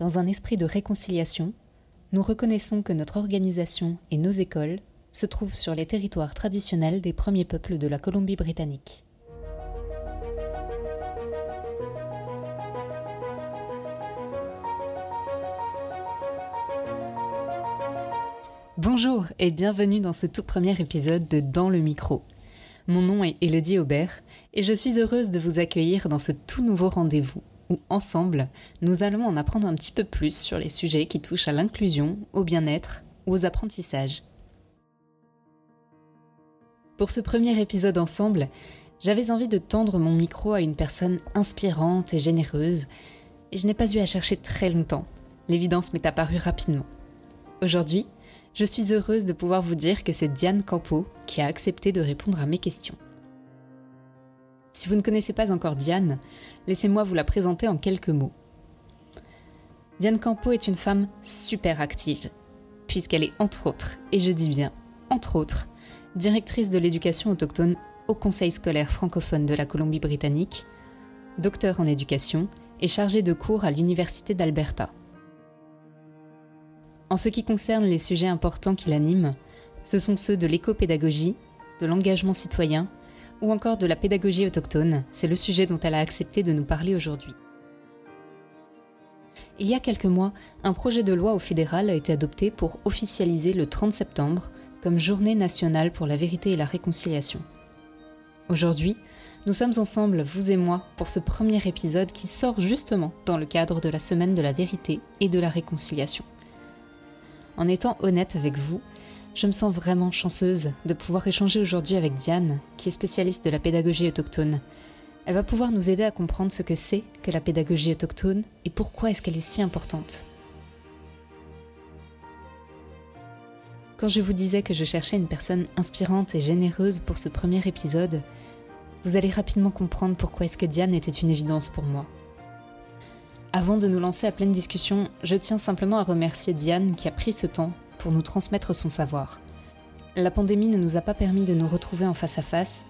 Dans 0.00 0.18
un 0.18 0.26
esprit 0.26 0.56
de 0.56 0.64
réconciliation, 0.64 1.52
nous 2.12 2.22
reconnaissons 2.22 2.80
que 2.80 2.94
notre 2.94 3.18
organisation 3.18 3.98
et 4.10 4.16
nos 4.16 4.30
écoles 4.30 4.78
se 5.12 5.26
trouvent 5.26 5.54
sur 5.54 5.74
les 5.74 5.84
territoires 5.84 6.32
traditionnels 6.32 7.02
des 7.02 7.12
premiers 7.12 7.44
peuples 7.44 7.76
de 7.76 7.86
la 7.86 7.98
Colombie-Britannique. 7.98 9.04
Bonjour 18.78 19.26
et 19.38 19.50
bienvenue 19.50 20.00
dans 20.00 20.14
ce 20.14 20.26
tout 20.26 20.42
premier 20.42 20.80
épisode 20.80 21.28
de 21.28 21.40
Dans 21.40 21.68
le 21.68 21.80
micro. 21.80 22.22
Mon 22.86 23.02
nom 23.02 23.22
est 23.22 23.36
Elodie 23.42 23.78
Aubert 23.78 24.22
et 24.54 24.62
je 24.62 24.72
suis 24.72 24.98
heureuse 24.98 25.30
de 25.30 25.38
vous 25.38 25.58
accueillir 25.58 26.08
dans 26.08 26.18
ce 26.18 26.32
tout 26.32 26.64
nouveau 26.64 26.88
rendez-vous 26.88 27.42
où 27.70 27.78
ensemble, 27.88 28.48
nous 28.82 29.02
allons 29.02 29.24
en 29.24 29.36
apprendre 29.36 29.66
un 29.66 29.74
petit 29.74 29.92
peu 29.92 30.04
plus 30.04 30.36
sur 30.36 30.58
les 30.58 30.68
sujets 30.68 31.06
qui 31.06 31.20
touchent 31.20 31.48
à 31.48 31.52
l'inclusion, 31.52 32.18
au 32.32 32.44
bien-être 32.44 33.02
ou 33.26 33.32
aux 33.32 33.46
apprentissages. 33.46 34.22
Pour 36.98 37.10
ce 37.10 37.20
premier 37.20 37.58
épisode 37.58 37.96
ensemble, 37.96 38.48
j'avais 39.00 39.30
envie 39.30 39.48
de 39.48 39.56
tendre 39.56 39.98
mon 39.98 40.12
micro 40.12 40.52
à 40.52 40.60
une 40.60 40.76
personne 40.76 41.20
inspirante 41.34 42.12
et 42.12 42.18
généreuse, 42.18 42.88
et 43.52 43.56
je 43.56 43.66
n'ai 43.66 43.74
pas 43.74 43.90
eu 43.94 43.98
à 43.98 44.06
chercher 44.06 44.36
très 44.36 44.68
longtemps. 44.68 45.06
L'évidence 45.48 45.92
m'est 45.92 46.04
apparue 46.04 46.36
rapidement. 46.36 46.84
Aujourd'hui, 47.62 48.06
je 48.52 48.64
suis 48.64 48.92
heureuse 48.92 49.24
de 49.24 49.32
pouvoir 49.32 49.62
vous 49.62 49.74
dire 49.74 50.04
que 50.04 50.12
c'est 50.12 50.28
Diane 50.28 50.62
Campo 50.62 51.06
qui 51.26 51.40
a 51.40 51.46
accepté 51.46 51.92
de 51.92 52.00
répondre 52.00 52.40
à 52.40 52.46
mes 52.46 52.58
questions. 52.58 52.96
Si 54.80 54.88
vous 54.88 54.96
ne 54.96 55.02
connaissez 55.02 55.34
pas 55.34 55.52
encore 55.52 55.76
Diane, 55.76 56.18
laissez-moi 56.66 57.04
vous 57.04 57.12
la 57.12 57.22
présenter 57.22 57.68
en 57.68 57.76
quelques 57.76 58.08
mots. 58.08 58.32
Diane 59.98 60.18
Campo 60.18 60.52
est 60.52 60.68
une 60.68 60.74
femme 60.74 61.06
super 61.22 61.82
active, 61.82 62.30
puisqu'elle 62.86 63.24
est 63.24 63.34
entre 63.38 63.66
autres, 63.66 63.98
et 64.10 64.18
je 64.18 64.32
dis 64.32 64.48
bien 64.48 64.72
entre 65.10 65.36
autres, 65.36 65.68
directrice 66.16 66.70
de 66.70 66.78
l'éducation 66.78 67.30
autochtone 67.30 67.76
au 68.08 68.14
Conseil 68.14 68.50
scolaire 68.52 68.90
francophone 68.90 69.44
de 69.44 69.52
la 69.52 69.66
Colombie-Britannique, 69.66 70.64
docteur 71.36 71.78
en 71.78 71.86
éducation 71.86 72.48
et 72.80 72.88
chargée 72.88 73.20
de 73.20 73.34
cours 73.34 73.66
à 73.66 73.70
l'Université 73.70 74.32
d'Alberta. 74.32 74.88
En 77.10 77.18
ce 77.18 77.28
qui 77.28 77.44
concerne 77.44 77.84
les 77.84 77.98
sujets 77.98 78.28
importants 78.28 78.76
qui 78.76 78.88
l'animent, 78.88 79.34
ce 79.84 79.98
sont 79.98 80.16
ceux 80.16 80.38
de 80.38 80.46
l'éco-pédagogie, 80.46 81.36
de 81.82 81.86
l'engagement 81.86 82.32
citoyen 82.32 82.88
ou 83.42 83.52
encore 83.52 83.78
de 83.78 83.86
la 83.86 83.96
pédagogie 83.96 84.46
autochtone, 84.46 85.04
c'est 85.12 85.28
le 85.28 85.36
sujet 85.36 85.66
dont 85.66 85.80
elle 85.80 85.94
a 85.94 86.00
accepté 86.00 86.42
de 86.42 86.52
nous 86.52 86.64
parler 86.64 86.94
aujourd'hui. 86.94 87.34
Il 89.58 89.66
y 89.66 89.74
a 89.74 89.80
quelques 89.80 90.06
mois, 90.06 90.32
un 90.64 90.72
projet 90.72 91.02
de 91.02 91.12
loi 91.12 91.34
au 91.34 91.38
fédéral 91.38 91.90
a 91.90 91.94
été 91.94 92.12
adopté 92.12 92.50
pour 92.50 92.78
officialiser 92.84 93.52
le 93.52 93.66
30 93.66 93.92
septembre 93.92 94.50
comme 94.82 94.98
journée 94.98 95.34
nationale 95.34 95.92
pour 95.92 96.06
la 96.06 96.16
vérité 96.16 96.52
et 96.52 96.56
la 96.56 96.64
réconciliation. 96.64 97.40
Aujourd'hui, 98.48 98.96
nous 99.46 99.52
sommes 99.52 99.74
ensemble, 99.76 100.22
vous 100.22 100.50
et 100.50 100.56
moi, 100.56 100.84
pour 100.96 101.08
ce 101.08 101.18
premier 101.18 101.60
épisode 101.66 102.12
qui 102.12 102.26
sort 102.26 102.60
justement 102.60 103.12
dans 103.26 103.38
le 103.38 103.46
cadre 103.46 103.80
de 103.80 103.88
la 103.88 103.98
semaine 103.98 104.34
de 104.34 104.42
la 104.42 104.52
vérité 104.52 105.00
et 105.20 105.28
de 105.28 105.38
la 105.38 105.48
réconciliation. 105.48 106.24
En 107.56 107.68
étant 107.68 107.96
honnête 108.00 108.36
avec 108.36 108.56
vous, 108.56 108.80
je 109.34 109.46
me 109.46 109.52
sens 109.52 109.74
vraiment 109.74 110.10
chanceuse 110.10 110.72
de 110.84 110.94
pouvoir 110.94 111.26
échanger 111.26 111.60
aujourd'hui 111.60 111.96
avec 111.96 112.14
Diane, 112.14 112.60
qui 112.76 112.88
est 112.88 112.92
spécialiste 112.92 113.44
de 113.44 113.50
la 113.50 113.58
pédagogie 113.58 114.08
autochtone. 114.08 114.60
Elle 115.26 115.34
va 115.34 115.42
pouvoir 115.42 115.70
nous 115.70 115.88
aider 115.88 116.02
à 116.02 116.10
comprendre 116.10 116.50
ce 116.50 116.62
que 116.62 116.74
c'est 116.74 117.04
que 117.22 117.30
la 117.30 117.40
pédagogie 117.40 117.92
autochtone 117.92 118.42
et 118.64 118.70
pourquoi 118.70 119.10
est-ce 119.10 119.22
qu'elle 119.22 119.36
est 119.36 119.40
si 119.40 119.62
importante. 119.62 120.24
Quand 123.98 124.08
je 124.08 124.22
vous 124.22 124.32
disais 124.32 124.62
que 124.62 124.74
je 124.74 124.84
cherchais 124.84 125.16
une 125.16 125.28
personne 125.28 125.66
inspirante 125.76 126.34
et 126.34 126.40
généreuse 126.40 127.00
pour 127.00 127.18
ce 127.18 127.28
premier 127.28 127.60
épisode, 127.66 128.22
vous 129.04 129.16
allez 129.16 129.30
rapidement 129.30 129.70
comprendre 129.70 130.16
pourquoi 130.16 130.46
est-ce 130.46 130.58
que 130.58 130.66
Diane 130.66 130.94
était 130.94 131.10
une 131.10 131.30
évidence 131.30 131.68
pour 131.68 131.84
moi. 131.84 132.06
Avant 133.52 133.76
de 133.76 133.88
nous 133.88 134.00
lancer 134.00 134.26
à 134.26 134.32
pleine 134.32 134.52
discussion, 134.52 135.08
je 135.22 135.36
tiens 135.36 135.58
simplement 135.58 135.98
à 135.98 136.04
remercier 136.04 136.54
Diane 136.54 136.96
qui 136.96 137.08
a 137.08 137.10
pris 137.10 137.32
ce 137.32 137.46
temps 137.46 137.72
pour 138.00 138.12
nous 138.12 138.22
transmettre 138.22 138.74
son 138.74 138.88
savoir. 138.88 139.40
La 140.16 140.30
pandémie 140.30 140.68
ne 140.68 140.78
nous 140.78 140.96
a 140.96 141.02
pas 141.02 141.14
permis 141.14 141.44
de 141.44 141.54
nous 141.54 141.68
retrouver 141.68 142.06
en 142.06 142.14
face 142.14 142.38
à 142.38 142.42
face, 142.42 142.84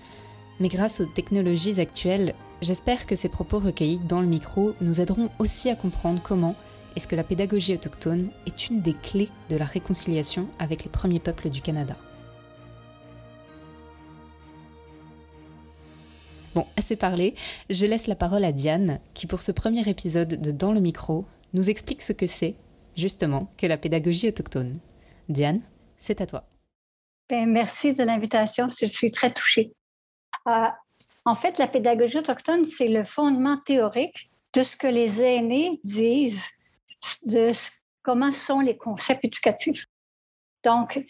mais 0.60 0.69
grâce 0.69 1.00
aux 1.00 1.06
technologies 1.06 1.81
actuelles, 1.81 2.34
j'espère 2.62 3.06
que 3.06 3.15
ces 3.15 3.28
propos 3.28 3.59
recueillis 3.59 3.98
dans 3.98 4.21
le 4.21 4.26
micro 4.26 4.75
nous 4.81 5.00
aideront 5.00 5.28
aussi 5.38 5.69
à 5.69 5.76
comprendre 5.76 6.22
comment 6.22 6.54
est-ce 6.97 7.09
que 7.09 7.16
la 7.16 7.25
pédagogie 7.25 7.75
autochtone 7.75 8.31
est 8.47 8.69
une 8.69 8.82
des 8.82 8.94
clés 8.94 9.28
de 9.48 9.56
la 9.56 9.65
réconciliation 9.65 10.48
avec 10.59 10.84
les 10.84 10.91
premiers 10.91 11.21
peuples 11.21 11.50
du 11.50 11.60
Canada. 11.60 11.97
Bon, 16.54 16.66
assez 16.77 16.97
parlé, 16.97 17.34
je 17.69 17.87
laisse 17.87 18.06
la 18.06 18.16
parole 18.16 18.44
à 18.44 18.53
Diane, 18.53 19.00
qui 19.15 19.27
pour 19.27 19.42
ce 19.42 19.53
premier 19.53 19.88
épisode 19.88 20.41
de 20.41 20.50
Dans 20.50 20.72
le 20.72 20.81
micro 20.81 21.25
nous 21.53 21.71
explique 21.71 22.03
ce 22.03 22.12
que 22.12 22.27
c'est, 22.27 22.54
justement, 22.97 23.48
que 23.56 23.66
la 23.66 23.77
pédagogie 23.77 24.28
autochtone. 24.28 24.78
Diane, 25.28 25.62
c'est 25.97 26.20
à 26.20 26.26
toi. 26.26 26.44
Ben, 27.28 27.48
merci 27.48 27.92
de 27.92 28.03
l'invitation. 28.03 28.69
Je 28.70 28.86
suis 28.86 29.12
très 29.12 29.32
touchée. 29.32 29.72
Euh, 30.48 30.66
en 31.25 31.34
fait, 31.34 31.58
la 31.58 31.69
pédagogie 31.69 32.19
autochtone, 32.19 32.64
c'est 32.64 32.88
le 32.88 33.04
fondement 33.04 33.59
théorique 33.59 34.30
de 34.53 34.62
ce 34.62 34.76
que 34.76 34.86
les 34.86 35.22
aînés 35.22 35.80
disent 35.84 36.48
de 37.25 37.53
comment 38.03 38.32
sont 38.32 38.60
les 38.60 38.76
concepts 38.76 39.25
éducatifs. 39.25 39.84
Donc, 40.65 41.03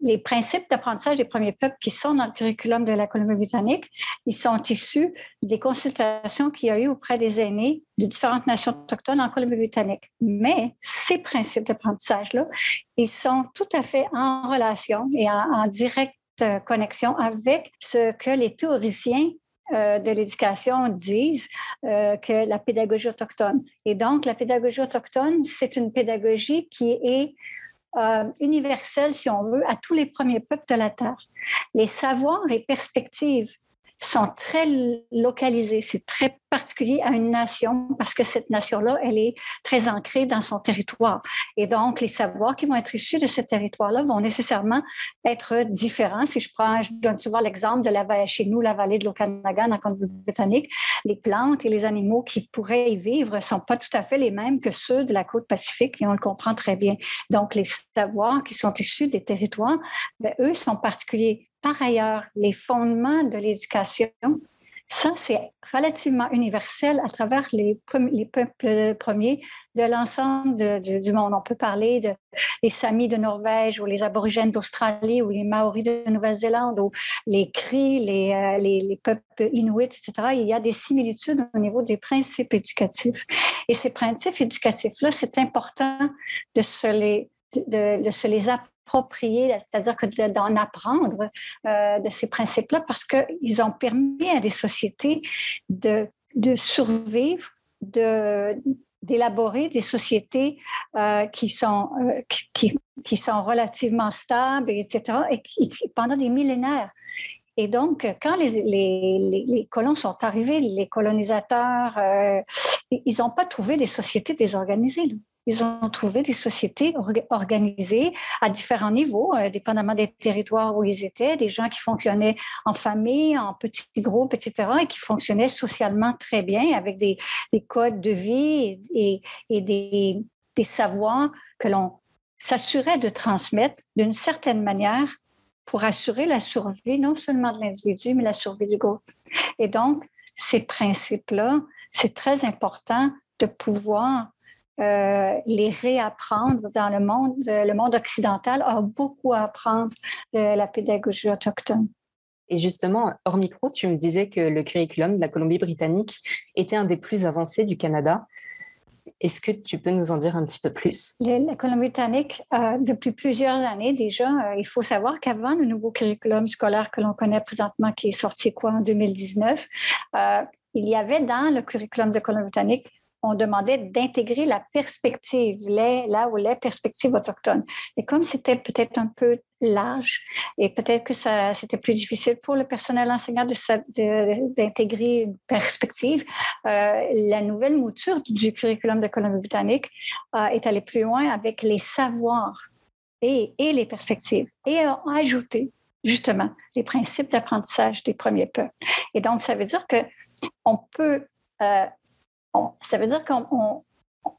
les 0.00 0.18
principes 0.18 0.68
d'apprentissage 0.70 1.16
des 1.16 1.24
premiers 1.24 1.52
peuples 1.52 1.76
qui 1.80 1.90
sont 1.90 2.14
dans 2.14 2.26
le 2.26 2.32
curriculum 2.32 2.84
de 2.84 2.92
la 2.92 3.06
Colombie-Britannique, 3.06 3.88
ils 4.26 4.34
sont 4.34 4.56
issus 4.68 5.14
des 5.42 5.58
consultations 5.58 6.50
qu'il 6.50 6.68
y 6.68 6.70
a 6.70 6.78
eu 6.78 6.88
auprès 6.88 7.16
des 7.16 7.40
aînés 7.40 7.82
de 7.96 8.06
différentes 8.06 8.46
nations 8.46 8.72
autochtones 8.72 9.20
en 9.20 9.30
Colombie-Britannique. 9.30 10.10
Mais 10.20 10.74
ces 10.80 11.18
principes 11.18 11.66
d'apprentissage-là, 11.66 12.46
ils 12.96 13.08
sont 13.08 13.44
tout 13.54 13.68
à 13.72 13.82
fait 13.82 14.06
en 14.12 14.42
relation 14.50 15.08
et 15.16 15.28
en, 15.30 15.66
directe 15.68 16.14
connexion 16.66 17.16
avec 17.18 17.72
ce 17.78 18.12
que 18.12 18.30
les 18.30 18.56
théoriciens 18.56 19.30
euh, 19.72 19.98
de 19.98 20.10
l'éducation 20.10 20.88
disent 20.88 21.48
euh, 21.84 22.16
que 22.16 22.46
la 22.46 22.58
pédagogie 22.58 23.08
autochtone. 23.08 23.62
Et 23.86 23.94
donc, 23.94 24.26
la 24.26 24.34
pédagogie 24.34 24.80
autochtone, 24.80 25.44
c'est 25.44 25.76
une 25.76 25.92
pédagogie 25.92 26.68
qui 26.68 26.98
est 27.02 27.34
euh, 27.96 28.24
universelle, 28.40 29.12
si 29.12 29.28
on 29.28 29.44
veut, 29.44 29.62
à 29.68 29.76
tous 29.76 29.94
les 29.94 30.06
premiers 30.06 30.40
peuples 30.40 30.64
de 30.68 30.74
la 30.74 30.90
Terre. 30.90 31.16
Les 31.74 31.86
savoirs 31.86 32.50
et 32.50 32.60
perspectives 32.60 33.50
sont 33.98 34.28
très 34.36 34.66
localisés. 35.10 35.80
C'est 35.80 36.04
très 36.06 36.40
particulier 36.52 37.00
à 37.02 37.12
une 37.12 37.30
nation 37.30 37.88
parce 37.98 38.12
que 38.12 38.22
cette 38.22 38.50
nation-là, 38.50 38.98
elle 39.02 39.16
est 39.16 39.34
très 39.62 39.88
ancrée 39.88 40.26
dans 40.26 40.42
son 40.42 40.58
territoire. 40.58 41.22
Et 41.56 41.66
donc, 41.66 42.02
les 42.02 42.08
savoirs 42.08 42.56
qui 42.56 42.66
vont 42.66 42.74
être 42.74 42.94
issus 42.94 43.18
de 43.18 43.26
ce 43.26 43.40
territoire-là 43.40 44.02
vont 44.02 44.20
nécessairement 44.20 44.82
être 45.24 45.64
différents. 45.70 46.26
Si 46.26 46.40
je 46.40 46.50
prends, 46.52 46.82
je 46.82 46.90
donne 46.92 47.18
souvent 47.18 47.38
l'exemple 47.38 47.80
de 47.80 47.88
la 47.88 48.02
chez 48.26 48.44
nous, 48.44 48.60
la 48.60 48.74
vallée 48.74 48.98
de 48.98 49.06
l'Okanagan 49.06 49.70
en 49.70 49.78
Colombie-Britannique, 49.78 50.70
les 51.06 51.16
plantes 51.16 51.64
et 51.64 51.70
les 51.70 51.86
animaux 51.86 52.22
qui 52.22 52.50
pourraient 52.52 52.92
y 52.92 52.96
vivre 52.98 53.36
ne 53.36 53.40
sont 53.40 53.60
pas 53.60 53.78
tout 53.78 53.94
à 53.94 54.02
fait 54.02 54.18
les 54.18 54.30
mêmes 54.30 54.60
que 54.60 54.70
ceux 54.70 55.04
de 55.04 55.14
la 55.14 55.24
côte 55.24 55.48
pacifique 55.48 56.02
et 56.02 56.06
on 56.06 56.12
le 56.12 56.18
comprend 56.18 56.54
très 56.54 56.76
bien. 56.76 56.96
Donc, 57.30 57.54
les 57.54 57.66
savoirs 57.96 58.44
qui 58.44 58.52
sont 58.52 58.74
issus 58.74 59.08
des 59.08 59.24
territoires, 59.24 59.78
bien, 60.20 60.34
eux 60.38 60.52
sont 60.52 60.76
particuliers. 60.76 61.44
Par 61.62 61.80
ailleurs, 61.80 62.24
les 62.34 62.52
fondements 62.52 63.22
de 63.24 63.38
l'éducation, 63.38 64.10
ça, 64.92 65.10
c'est 65.16 65.40
relativement 65.72 66.30
universel 66.32 67.00
à 67.02 67.08
travers 67.08 67.48
les, 67.54 67.80
les 68.12 68.26
peuples 68.26 68.94
premiers 68.96 69.40
de 69.74 69.84
l'ensemble 69.84 70.82
du 70.82 71.12
monde. 71.14 71.32
On 71.34 71.40
peut 71.40 71.54
parler 71.54 72.00
de, 72.00 72.14
des 72.62 72.68
Samis 72.68 73.08
de 73.08 73.16
Norvège 73.16 73.80
ou 73.80 73.86
les 73.86 74.02
Aborigènes 74.02 74.50
d'Australie 74.50 75.22
ou 75.22 75.30
les 75.30 75.44
Maoris 75.44 75.82
de 75.82 76.10
Nouvelle-Zélande 76.10 76.78
ou 76.78 76.90
les 77.26 77.50
Cris, 77.50 78.04
les, 78.04 78.34
euh, 78.34 78.58
les, 78.58 79.00
peuples 79.02 79.48
inuits, 79.54 79.86
etc. 79.86 80.12
Il 80.34 80.46
y 80.46 80.52
a 80.52 80.60
des 80.60 80.74
similitudes 80.74 81.40
au 81.54 81.58
niveau 81.58 81.80
des 81.80 81.96
principes 81.96 82.52
éducatifs. 82.52 83.24
Et 83.68 83.74
ces 83.74 83.90
principes 83.90 84.42
éducatifs-là, 84.42 85.10
c'est 85.10 85.38
important 85.38 85.98
de 86.54 86.60
se 86.60 86.86
les, 86.86 87.30
de, 87.56 88.04
de 88.04 88.10
se 88.10 88.28
les 88.28 88.50
apprendre 88.50 88.71
c'est-à-dire 88.90 89.96
que 89.96 90.28
d'en 90.28 90.56
apprendre 90.56 91.30
euh, 91.66 91.98
de 91.98 92.10
ces 92.10 92.28
principes-là 92.28 92.84
parce 92.86 93.04
qu'ils 93.04 93.62
ont 93.62 93.70
permis 93.70 94.28
à 94.30 94.40
des 94.40 94.50
sociétés 94.50 95.22
de, 95.68 96.08
de 96.34 96.56
survivre, 96.56 97.48
de, 97.80 98.60
d'élaborer 99.02 99.68
des 99.68 99.80
sociétés 99.80 100.58
euh, 100.96 101.26
qui, 101.26 101.48
sont, 101.48 101.90
euh, 102.02 102.20
qui, 102.54 102.76
qui, 103.04 103.16
sont 103.16 103.42
relativement 103.42 104.10
stables, 104.10 104.70
etc., 104.70 105.18
et 105.30 105.42
qui, 105.42 105.70
pendant 105.94 106.16
des 106.16 106.28
millénaires. 106.28 106.90
Et 107.58 107.68
donc, 107.68 108.06
quand 108.22 108.36
les, 108.36 108.62
les, 108.62 109.44
les, 109.46 109.66
colons 109.66 109.94
sont 109.94 110.16
arrivés, 110.22 110.60
les 110.60 110.88
colonisateurs, 110.88 111.98
ils 112.90 113.14
n'ont 113.18 113.30
pas 113.30 113.44
trouvé 113.44 113.76
des 113.76 113.86
sociétés 113.86 114.32
désorganisées. 114.32 115.02
Ils 115.46 115.62
ont 115.64 115.90
trouvé 115.90 116.22
des 116.22 116.32
sociétés 116.32 116.94
organisées 117.30 118.12
à 118.40 118.48
différents 118.48 118.90
niveaux, 118.90 119.34
euh, 119.34 119.50
dépendamment 119.50 119.94
des 119.94 120.08
territoires 120.08 120.76
où 120.76 120.84
ils 120.84 121.04
étaient, 121.04 121.36
des 121.36 121.48
gens 121.48 121.68
qui 121.68 121.80
fonctionnaient 121.80 122.36
en 122.64 122.74
famille, 122.74 123.36
en 123.38 123.54
petits 123.54 123.88
groupes, 123.98 124.34
etc., 124.34 124.68
et 124.82 124.86
qui 124.86 124.98
fonctionnaient 124.98 125.48
socialement 125.48 126.12
très 126.12 126.42
bien 126.42 126.76
avec 126.76 126.98
des, 126.98 127.18
codes 127.68 128.00
de 128.00 128.10
vie 128.10 128.80
et, 128.94 129.20
des, 129.50 130.22
des 130.56 130.64
savoirs 130.64 131.30
que 131.58 131.68
l'on 131.68 131.92
s'assurait 132.38 132.98
de 132.98 133.08
transmettre 133.08 133.82
d'une 133.96 134.12
certaine 134.12 134.62
manière 134.62 135.16
pour 135.64 135.84
assurer 135.84 136.26
la 136.26 136.40
survie 136.40 136.98
non 136.98 137.14
seulement 137.14 137.52
de 137.52 137.60
l'individu, 137.60 138.14
mais 138.14 138.22
la 138.22 138.32
survie 138.32 138.66
du 138.66 138.76
groupe. 138.76 139.10
Et 139.58 139.68
donc, 139.68 140.04
ces 140.36 140.60
principes-là, 140.60 141.60
c'est 141.92 142.14
très 142.14 142.44
important 142.44 143.12
de 143.38 143.46
pouvoir 143.46 144.31
euh, 144.80 145.38
les 145.46 145.70
réapprendre 145.70 146.70
dans 146.74 146.88
le 146.88 147.04
monde. 147.04 147.44
Le 147.46 147.72
monde 147.74 147.94
occidental 147.94 148.62
a 148.62 148.80
beaucoup 148.80 149.34
à 149.34 149.40
apprendre 149.40 149.92
de 150.32 150.56
la 150.56 150.66
pédagogie 150.66 151.28
autochtone. 151.28 151.88
Et 152.48 152.58
justement, 152.58 153.12
hors 153.24 153.36
micro, 153.36 153.70
tu 153.70 153.86
me 153.86 153.96
disais 153.96 154.28
que 154.28 154.40
le 154.40 154.62
curriculum 154.62 155.16
de 155.16 155.20
la 155.20 155.28
Colombie-Britannique 155.28 156.18
était 156.54 156.76
un 156.76 156.84
des 156.84 156.96
plus 156.96 157.24
avancés 157.24 157.64
du 157.64 157.76
Canada. 157.76 158.26
Est-ce 159.20 159.40
que 159.40 159.52
tu 159.52 159.78
peux 159.78 159.90
nous 159.90 160.10
en 160.10 160.16
dire 160.16 160.36
un 160.36 160.44
petit 160.44 160.58
peu 160.58 160.72
plus? 160.72 161.16
La 161.20 161.54
Colombie-Britannique, 161.54 162.42
euh, 162.54 162.78
depuis 162.80 163.12
plusieurs 163.12 163.56
années 163.56 163.92
déjà, 163.92 164.28
euh, 164.28 164.54
il 164.56 164.66
faut 164.66 164.82
savoir 164.82 165.20
qu'avant 165.20 165.54
le 165.54 165.66
nouveau 165.66 165.90
curriculum 165.90 166.48
scolaire 166.48 166.90
que 166.90 167.00
l'on 167.00 167.12
connaît 167.12 167.40
présentement, 167.40 167.92
qui 167.92 168.08
est 168.08 168.12
sorti 168.12 168.52
quoi 168.54 168.72
en 168.72 168.80
2019, 168.80 169.68
il 170.74 170.88
y 170.88 170.94
avait 170.94 171.20
dans 171.20 171.54
le 171.54 171.60
curriculum 171.60 172.12
de 172.12 172.18
Colombie-Britannique 172.18 172.88
on 173.22 173.34
demandait 173.34 173.78
d'intégrer 173.78 174.46
la 174.46 174.64
perspective, 174.72 175.58
là 175.68 176.28
où 176.28 176.36
les 176.36 176.56
perspectives 176.56 177.14
autochtones. 177.14 177.64
Et 177.96 178.04
comme 178.04 178.22
c'était 178.22 178.56
peut-être 178.56 178.98
un 178.98 179.06
peu 179.06 179.38
large 179.60 180.24
et 180.58 180.74
peut-être 180.74 181.04
que 181.04 181.14
ça, 181.14 181.54
c'était 181.54 181.76
plus 181.76 181.94
difficile 181.94 182.36
pour 182.42 182.56
le 182.56 182.64
personnel 182.64 183.10
enseignant 183.12 183.46
d'intégrer 183.46 185.22
une 185.22 185.38
perspective, 185.46 186.24
euh, 186.66 187.06
la 187.28 187.40
nouvelle 187.42 187.76
mouture 187.76 188.20
du 188.28 188.52
curriculum 188.52 189.00
de 189.00 189.06
Colombie-Britannique 189.06 189.86
euh, 190.34 190.46
est 190.46 190.66
allée 190.66 190.80
plus 190.80 191.02
loin 191.02 191.28
avec 191.30 191.62
les 191.62 191.78
savoirs 191.78 192.66
et, 193.20 193.54
et 193.58 193.72
les 193.72 193.86
perspectives 193.86 194.48
et 194.66 194.80
a 194.80 195.00
ajouté 195.14 195.70
justement 196.04 196.50
les 196.74 196.82
principes 196.82 197.30
d'apprentissage 197.30 198.02
des 198.02 198.14
premiers 198.14 198.46
peuples. 198.46 198.74
Et 199.14 199.20
donc, 199.20 199.42
ça 199.42 199.54
veut 199.54 199.64
dire 199.64 199.86
que 199.86 199.98
on 200.64 200.78
peut 200.90 201.24
euh, 201.62 201.86
ça 202.82 202.98
veut 202.98 203.06
dire 203.06 203.24
qu'on 203.24 203.80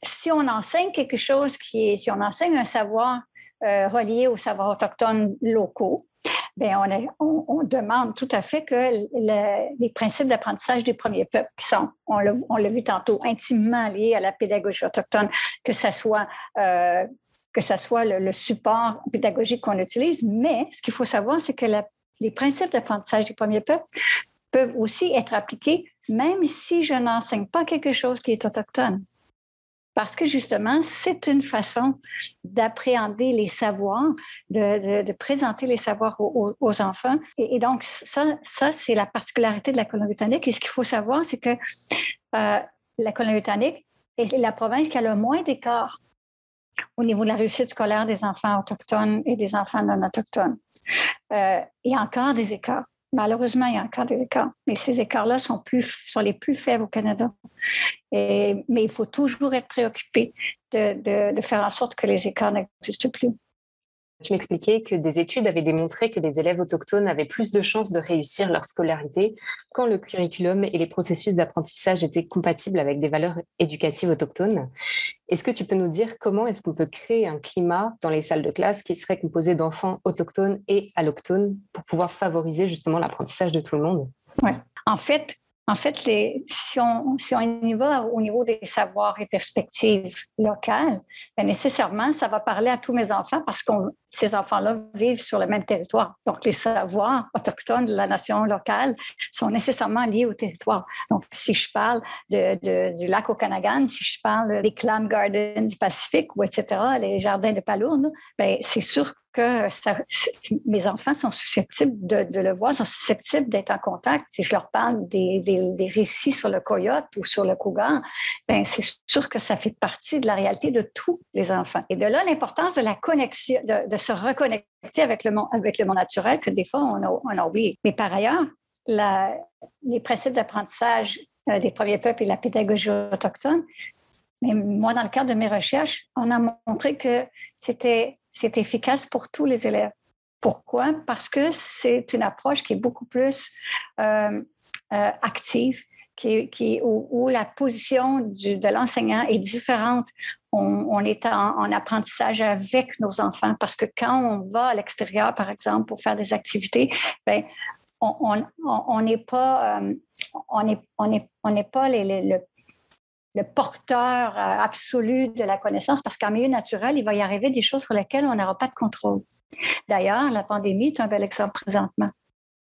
si 0.04 0.32
on 0.32 0.48
enseigne 0.48 0.92
quelque 0.92 1.18
chose 1.18 1.58
qui 1.58 1.90
est, 1.90 1.98
si 1.98 2.12
on 2.12 2.22
enseigne 2.22 2.58
un 2.58 2.64
savoir 2.64 3.22
euh, 3.64 3.88
relié 3.88 4.28
aux 4.28 4.38
savoirs 4.38 4.70
autochtones 4.70 5.36
locaux, 5.42 6.02
bien, 6.58 6.82
on, 7.20 7.64
demande 7.64 8.14
tout 8.16 8.28
à 8.32 8.42
fait 8.42 8.66
que 8.66 8.76
les 9.78 9.90
principes 9.90 10.28
d'apprentissage 10.28 10.84
des 10.84 10.94
premiers 10.94 11.26
peuples, 11.26 11.50
qui 11.58 11.66
sont, 11.66 11.90
on 12.08 12.20
l'a 12.20 12.70
vu 12.70 12.84
tantôt, 12.84 13.20
intimement 13.24 13.88
liés 13.88 14.16
à 14.16 14.20
la 14.20 14.34
pédagogie 14.34 14.86
autochtone, 14.86 15.30
que 15.64 15.72
ce 15.72 15.92
soit, 15.92 16.28
euh, 16.58 17.06
soit 17.78 18.04
le, 18.04 18.32
support 18.34 19.02
pédagogique 19.12 19.62
qu'on 19.62 19.80
utilise, 19.80 20.24
mais 20.24 20.68
ce 20.72 20.82
qu'il 20.82 20.94
faut 20.94 21.06
savoir, 21.06 21.40
c'est 21.40 21.54
que 21.54 21.66
les 22.20 22.32
principes 22.32 22.72
d'apprentissage 22.72 23.26
des 23.26 23.34
premiers 23.34 23.62
peuples 23.62 23.86
peuvent 24.52 24.74
aussi 24.78 25.14
être 25.14 25.34
appliqués 25.34 25.86
même 26.10 26.44
si 26.44 26.84
je 26.84 26.94
n'enseigne 26.94 27.48
pas 27.48 27.66
quelque 27.66 27.94
chose 27.94 28.20
qui 28.22 28.32
est 28.32 28.46
autochtone. 28.46 29.04
Parce 29.94 30.16
que 30.16 30.26
justement, 30.26 30.82
c'est 30.82 31.28
une 31.28 31.44
façon 31.44 32.00
d'appréhender 32.44 33.32
les 33.32 33.48
savoirs, 33.48 34.12
de, 34.50 35.12
présenter 35.14 35.68
les 35.68 35.78
savoirs 35.78 36.16
aux, 36.20 36.82
enfants. 36.82 37.18
Et, 37.38 37.60
donc, 37.60 37.84
ça, 37.84 38.26
ça 38.42 38.72
c'est 38.72 38.96
la 38.96 39.06
particularité 39.06 39.72
de 39.72 39.78
la 39.78 39.86
Colombie-Britannique. 39.86 40.48
Et 40.48 40.52
ce 40.52 40.60
qu'il 40.60 40.72
faut 40.72 40.84
savoir, 40.84 41.24
c'est 41.24 41.38
que 41.38 41.52
euh, 42.36 42.60
la 42.98 43.12
Colombie-Britannique 43.12 43.86
est 44.18 44.36
la 44.38 44.52
province 44.52 44.90
qui 44.90 44.98
a 44.98 45.02
le 45.02 45.16
moins 45.16 45.44
d'écart 45.44 46.00
au 46.98 47.04
niveau 47.04 47.24
de 47.24 47.30
la 47.30 47.36
réussite 47.36 47.70
scolaire 47.70 48.08
des 48.08 48.24
enfants 48.24 48.60
autochtones 48.60 49.22
et 49.26 49.36
des 49.36 49.54
enfants 49.54 49.84
non 49.84 50.02
autochtones. 50.04 50.58
Il 51.32 51.68
y 51.86 51.96
a 51.96 52.02
encore 52.02 52.34
des 52.34 52.54
écarts. 52.54 52.86
Malheureusement, 53.14 53.68
il 53.68 53.76
y 53.76 53.78
a 53.78 53.84
encore 53.84 54.06
des 54.06 54.22
écarts, 54.24 54.50
mais 54.66 54.76
ces 54.76 55.00
écarts-là 55.00 55.38
sont, 55.38 55.62
sont 55.82 56.20
les 56.20 56.34
plus 56.34 56.56
faibles 56.56 56.84
au 56.84 56.88
Canada. 56.88 57.32
Et, 58.12 58.66
mais 58.68 58.84
il 58.84 58.90
faut 58.90 59.06
toujours 59.06 59.54
être 59.54 59.68
préoccupé 59.68 60.34
de, 60.72 61.32
de 61.32 61.42
faire 61.42 61.64
en 61.64 61.70
sorte 61.70 61.94
que 61.94 62.08
les 62.08 62.28
écarts 62.28 62.52
n'existent 62.52 63.10
plus. 63.10 63.30
Tu 64.24 64.32
m'expliquais 64.32 64.82
que 64.82 64.96
des 64.96 65.20
études 65.20 65.48
avaient 65.48 65.62
démontré 65.62 66.10
que 66.10 66.20
les 66.20 66.40
élèves 66.40 66.60
autochtones 66.60 67.08
avaient 67.08 67.26
plus 67.26 67.52
de 67.52 67.62
chances 67.62 67.92
de 67.92 68.00
réussir 68.00 68.50
leur 68.50 68.64
scolarité 68.64 69.34
quand 69.74 69.86
le 69.86 69.98
curriculum 69.98 70.64
et 70.64 70.78
les 70.78 70.88
processus 70.88 71.36
d'apprentissage 71.36 72.04
étaient 72.06 72.26
compatibles 72.26 72.80
avec 72.80 73.02
des 73.02 73.10
valeurs 73.10 73.38
éducatives 73.60 74.10
autochtones. 74.10 74.70
Est-ce 75.28 75.44
que 75.44 75.52
tu 75.52 75.66
peux 75.66 75.76
nous 75.76 75.90
dire 75.90 76.18
comment 76.20 76.48
est-ce 76.48 76.62
qu'on 76.62 76.74
peut 76.74 76.86
créer 76.86 77.28
un 77.28 77.38
climat 77.38 77.96
dans 78.02 78.10
les 78.10 78.22
salles 78.22 78.44
de 78.44 78.52
classe 78.52 78.82
qui 78.82 78.96
serait 78.96 79.20
composé 79.20 79.56
d'enfants 79.56 80.00
autochtones 80.06 80.62
et 80.70 80.90
allochtones 80.96 81.58
pour 81.74 81.84
pouvoir 81.84 82.12
favoriser 82.12 82.70
justement 82.70 83.00
l'apprentissage 83.00 83.52
de 83.52 83.60
tout 83.60 83.76
le 83.76 83.84
monde? 83.84 84.10
Oui. 84.42 84.52
En 84.86 84.98
fait, 84.98 85.36
en 85.66 85.76
fait, 85.76 86.04
les, 86.04 86.44
si, 86.50 86.80
on, 86.80 87.16
y 87.42 87.74
va 87.74 88.04
au 88.04 88.20
niveau 88.22 88.44
des 88.44 88.60
savoirs 88.64 89.20
et 89.22 89.26
perspectives 89.26 90.16
locales, 90.38 91.00
bien 91.38 91.46
nécessairement, 91.46 92.12
ça 92.12 92.28
va 92.28 92.42
parler 92.42 92.70
à 92.70 92.78
tous 92.78 92.92
mes 92.92 93.14
enfants 93.14 93.42
parce 93.46 93.64
que 93.64 93.72
ces 94.10 94.36
enfants-là 94.36 94.78
vivent 94.94 95.22
sur 95.22 95.40
le 95.40 95.48
même 95.48 95.64
territoire. 95.64 96.16
Donc, 96.26 96.44
les 96.44 96.52
savoirs 96.52 97.30
autochtones 97.34 97.86
de 97.86 97.96
la 97.96 98.08
nation 98.08 98.44
locale 98.44 98.94
sont 99.32 99.50
nécessairement 99.50 100.06
liés 100.06 100.26
au 100.26 100.34
territoire. 100.34 100.86
Donc, 101.10 101.24
si 101.32 101.54
je 101.54 101.70
parle 101.74 102.02
de, 102.30 102.96
du 102.98 103.08
lac 103.08 103.30
Okanagan, 103.30 103.88
si 103.88 104.04
je 104.04 104.20
parle 104.22 104.62
des 104.62 104.74
Clam 104.74 105.08
Gardens 105.08 105.66
du 105.66 105.78
Pacifique, 105.78 106.36
ou 106.36 106.44
etc., 106.44 106.82
les 107.00 107.20
jardins 107.20 107.54
de 107.54 107.62
Palourne, 107.62 108.10
bien, 108.38 108.58
c'est 108.62 108.82
sûr 108.82 109.14
que 109.34 109.68
mes 110.66 110.88
enfants 110.88 111.14
sont 111.14 111.32
susceptibles 111.32 111.96
de, 112.06 112.40
le 112.40 112.56
voir, 112.56 112.74
sont 112.74 112.84
susceptibles 112.84 113.50
d'être 113.50 113.72
en 113.72 113.80
contact. 113.80 114.26
Si 114.30 114.44
je 114.44 114.52
leur 114.54 114.70
parle 114.70 115.08
des, 115.10 115.92
récits 115.94 116.32
sur 116.32 116.50
le 116.50 116.62
coyote 116.62 117.06
ou 117.18 117.26
sur 117.26 117.44
le 117.44 117.56
cougar, 117.56 118.02
ben 118.48 118.64
c'est 118.64 118.84
sûr 119.06 119.28
que 119.28 119.40
ça 119.40 119.58
fait 119.58 119.76
partie 119.78 120.20
de 120.20 120.28
la 120.28 120.36
réalité 120.36 120.72
de 120.72 120.82
tous 120.82 121.20
les 121.34 121.52
enfants. 121.52 121.82
Et 121.90 121.96
de 121.96 122.06
là, 122.06 122.24
l'importance 122.24 122.76
de 122.76 122.82
la 122.82 122.96
connexion, 122.96 123.60
de, 123.64 123.98
se 123.98 124.14
reconnecter 124.14 125.02
avec 125.02 125.24
le, 125.24 125.32
monde, 125.32 125.50
naturel, 125.96 126.40
que 126.40 126.50
des 126.50 126.66
fois, 126.66 126.82
on 126.82 127.04
a, 127.04 127.10
on 127.10 127.38
a 127.38 127.46
oublié. 127.46 127.80
Mais 127.84 127.92
par 127.92 128.14
ailleurs, 128.14 128.44
les 128.88 130.00
principes 130.00 130.34
d'apprentissage 130.34 131.20
euh, 131.50 131.60
des 131.60 131.72
premiers 131.72 131.98
peuples 131.98 132.24
et 132.24 132.26
la 132.26 132.38
pédagogie 132.38 132.90
autochtone, 132.90 133.64
mais 134.44 134.54
moi, 134.54 134.94
dans 134.94 135.04
le 135.04 135.10
cadre 135.10 135.30
de 135.30 135.36
mes 135.36 135.48
recherches, 135.48 136.08
on 136.18 136.30
a 136.30 136.58
montré 136.68 136.98
que 136.98 137.26
c'était 137.56 138.20
c'est 138.34 138.58
efficace 138.58 139.06
pour 139.06 139.30
tous 139.30 139.46
les 139.46 139.68
élèves. 139.68 139.92
Pourquoi? 140.42 140.94
Parce 141.08 141.30
que 141.30 141.52
c'est 141.52 142.14
une 142.14 142.24
approche 142.24 142.64
qui 142.64 142.74
est 142.74 142.78
beaucoup 142.78 143.06
plus 143.06 143.50
euh, 144.00 144.42
euh, 144.94 145.12
active, 145.22 145.82
qui, 146.16 146.80
où, 146.84 147.30
la 147.30 147.46
position 147.46 148.20
de 148.20 148.74
l'enseignant 148.74 149.26
est 149.28 149.40
différente. 149.40 150.08
On, 150.52 151.04
est 151.04 151.26
en, 151.26 151.72
apprentissage 151.72 152.42
avec 152.42 153.00
nos 153.00 153.20
enfants 153.20 153.56
parce 153.60 153.76
que 153.76 153.86
quand 153.98 154.22
on 154.22 154.52
va 154.52 154.68
à 154.68 154.76
l'extérieur, 154.76 155.34
par 155.34 155.50
exemple, 155.50 155.86
pour 155.86 156.00
faire 156.02 156.16
des 156.16 156.32
activités, 156.32 156.92
ben, 157.26 157.44
on 158.00 159.02
n'est 159.02 159.18
pas, 159.18 159.82
on 160.50 160.68
est, 160.68 160.80
on 160.98 161.12
est, 161.12 161.30
on 161.44 161.64
pas 161.64 161.90
les, 161.90 162.22
le 162.22 162.38
le 163.36 163.44
porteur 163.44 164.38
euh, 164.38 164.60
absolu 164.60 165.30
de 165.30 165.44
la 165.44 165.58
connaissance, 165.58 166.02
parce 166.02 166.18
qu'en 166.18 166.32
milieu 166.32 166.48
naturel, 166.48 166.98
il 166.98 167.04
va 167.04 167.14
y 167.14 167.22
arriver 167.22 167.50
des 167.50 167.62
choses 167.62 167.84
sur 167.84 167.94
lesquelles 167.94 168.26
on 168.26 168.36
n'aura 168.36 168.58
pas 168.58 168.68
de 168.68 168.74
contrôle. 168.74 169.22
D'ailleurs, 169.90 170.32
la 170.32 170.44
pandémie 170.44 170.88
est 170.88 171.00
un 171.00 171.08
bel 171.08 171.24
exemple 171.24 171.54
présentement. 171.64 172.10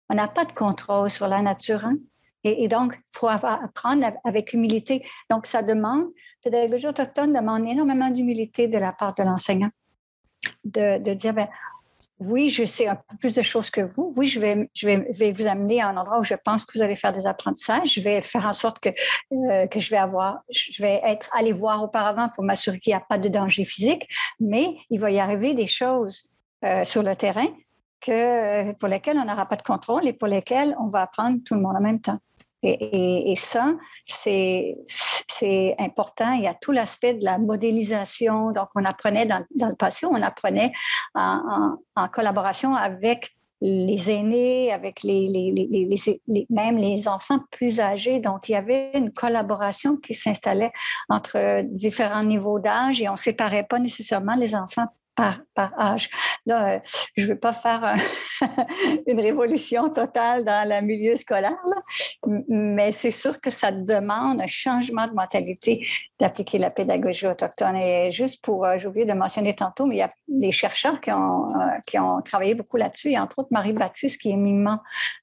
On 0.08 0.14
n'a 0.14 0.28
pas 0.28 0.44
de 0.44 0.52
contrôle 0.52 1.10
sur 1.10 1.28
la 1.28 1.42
nature. 1.42 1.84
Hein. 1.84 1.96
Et, 2.42 2.68
donc, 2.68 2.94
il 2.96 3.18
faut 3.18 3.28
apprendre 3.28 4.12
avec 4.24 4.52
humilité. 4.54 5.06
Donc, 5.28 5.46
ça 5.46 5.62
demande, 5.62 6.06
la 6.44 6.50
pédagogie 6.50 6.86
autochtone 6.86 7.32
demande 7.32 7.66
énormément 7.66 8.08
d'humilité 8.08 8.66
de 8.66 8.78
la 8.78 8.92
part 8.92 9.14
de 9.14 9.22
l'enseignant. 9.22 9.70
De, 10.64 10.98
de 11.02 11.12
dire, 11.12 11.34
ben, 11.34 11.48
oui, 12.20 12.50
je 12.50 12.64
sais 12.66 12.86
un 12.86 12.96
peu 12.96 13.16
plus 13.16 13.34
de 13.34 13.42
choses 13.42 13.70
que 13.70 13.80
vous. 13.80 14.12
Oui, 14.14 14.26
je 14.26 14.38
vais, 14.38 15.32
vous 15.32 15.46
amener 15.46 15.80
à 15.80 15.88
un 15.88 15.96
endroit 15.96 16.20
où 16.20 16.24
je 16.24 16.34
pense 16.34 16.66
que 16.66 16.76
vous 16.76 16.84
allez 16.84 16.94
faire 16.94 17.12
des 17.12 17.26
apprentissages. 17.26 17.94
Je 17.94 18.00
vais 18.00 18.20
faire 18.20 18.46
en 18.46 18.52
sorte 18.52 18.78
que, 18.78 18.90
euh, 19.32 19.66
je 19.74 19.90
vais 19.90 19.96
avoir, 19.96 20.40
je 20.50 20.82
vais 20.82 21.00
être 21.02 21.30
allé 21.32 21.52
voir 21.52 21.82
auparavant 21.82 22.28
pour 22.34 22.44
m'assurer 22.44 22.78
qu'il 22.78 22.90
n'y 22.90 22.96
a 22.96 23.00
pas 23.00 23.16
de 23.16 23.28
danger 23.28 23.64
physique, 23.64 24.06
mais 24.38 24.76
il 24.90 25.00
va 25.00 25.10
y 25.10 25.18
arriver 25.18 25.54
des 25.54 25.66
choses 25.66 26.24
euh, 26.64 26.84
sur 26.84 27.02
le 27.02 27.16
terrain 27.16 27.46
pour 28.78 28.88
lesquelles 28.88 29.18
on 29.18 29.24
n'aura 29.24 29.46
pas 29.46 29.56
de 29.56 29.62
contrôle 29.62 30.06
et 30.06 30.12
pour 30.12 30.28
lesquelles 30.28 30.74
on 30.78 30.88
va 30.88 31.02
apprendre 31.02 31.38
tout 31.44 31.54
le 31.54 31.60
monde 31.60 31.76
en 31.76 31.82
même 31.82 32.00
temps. 32.00 32.18
Et, 32.62 33.34
ça, 33.36 33.72
c'est 34.06 35.74
important. 35.78 36.32
Il 36.32 36.42
y 36.42 36.46
a 36.46 36.54
tout 36.54 36.72
l'aspect 36.72 37.14
de 37.14 37.24
la 37.24 37.38
modélisation. 37.38 38.52
Donc, 38.52 38.68
on 38.74 38.84
apprenait 38.84 39.26
dans, 39.26 39.44
le 39.54 39.74
passé, 39.74 40.06
on 40.06 40.20
apprenait 40.22 40.72
en, 41.14 41.76
collaboration 42.12 42.74
avec 42.74 43.30
les 43.62 44.10
aînés, 44.10 44.72
avec 44.72 45.02
les, 45.02 45.26
les, 45.26 46.46
même 46.48 46.76
les 46.76 47.08
enfants 47.08 47.40
plus 47.50 47.80
âgés. 47.80 48.20
Donc, 48.20 48.48
il 48.48 48.52
y 48.52 48.56
avait 48.56 48.90
une 48.94 49.12
collaboration 49.12 49.96
qui 49.96 50.14
s'installait 50.14 50.72
entre 51.08 51.62
différents 51.64 52.24
niveaux 52.24 52.58
d'âge 52.58 53.02
et 53.02 53.08
on 53.08 53.12
ne 53.12 53.18
séparait 53.18 53.64
pas 53.64 53.78
nécessairement 53.78 54.34
les 54.34 54.54
enfants 54.54 54.86
par, 55.54 55.72
âge. 55.78 56.08
Là, 56.46 56.76
euh, 56.76 56.78
je 57.16 57.24
ne 57.24 57.28
veux 57.28 57.38
pas 57.38 57.52
faire 57.52 57.94
une 59.06 59.20
révolution 59.20 59.90
totale 59.90 60.44
dans 60.44 60.68
le 60.68 60.84
milieu 60.84 61.16
scolaire, 61.16 61.58
mais 62.48 62.92
c'est 62.92 63.10
sûr 63.10 63.40
que 63.40 63.50
ça 63.50 63.70
demande 63.70 64.40
un 64.40 64.46
changement 64.46 65.06
de 65.06 65.12
mentalité 65.12 65.86
d'appliquer 66.18 66.58
la 66.58 66.70
pédagogie 66.70 67.26
autochtone. 67.26 67.76
Et 67.76 68.10
juste 68.10 68.42
pour, 68.42 68.64
euh, 68.64 68.78
j'ai 68.78 68.88
oublié 68.88 69.06
de 69.06 69.12
mentionner 69.12 69.54
tantôt, 69.54 69.86
mais 69.86 69.96
il 69.96 69.98
y 69.98 70.02
a 70.02 70.08
des 70.28 70.52
chercheurs 70.52 71.00
qui 71.00 71.10
ont, 71.12 71.54
euh, 71.54 71.66
qui 71.86 71.98
ont 71.98 72.20
travaillé 72.20 72.54
beaucoup 72.54 72.76
là-dessus. 72.76 73.14
A 73.14 73.22
entre 73.22 73.40
autres 73.40 73.48
Marie-Baptiste, 73.52 74.20
qui 74.20 74.30
est 74.30 74.36
mimant 74.36 74.78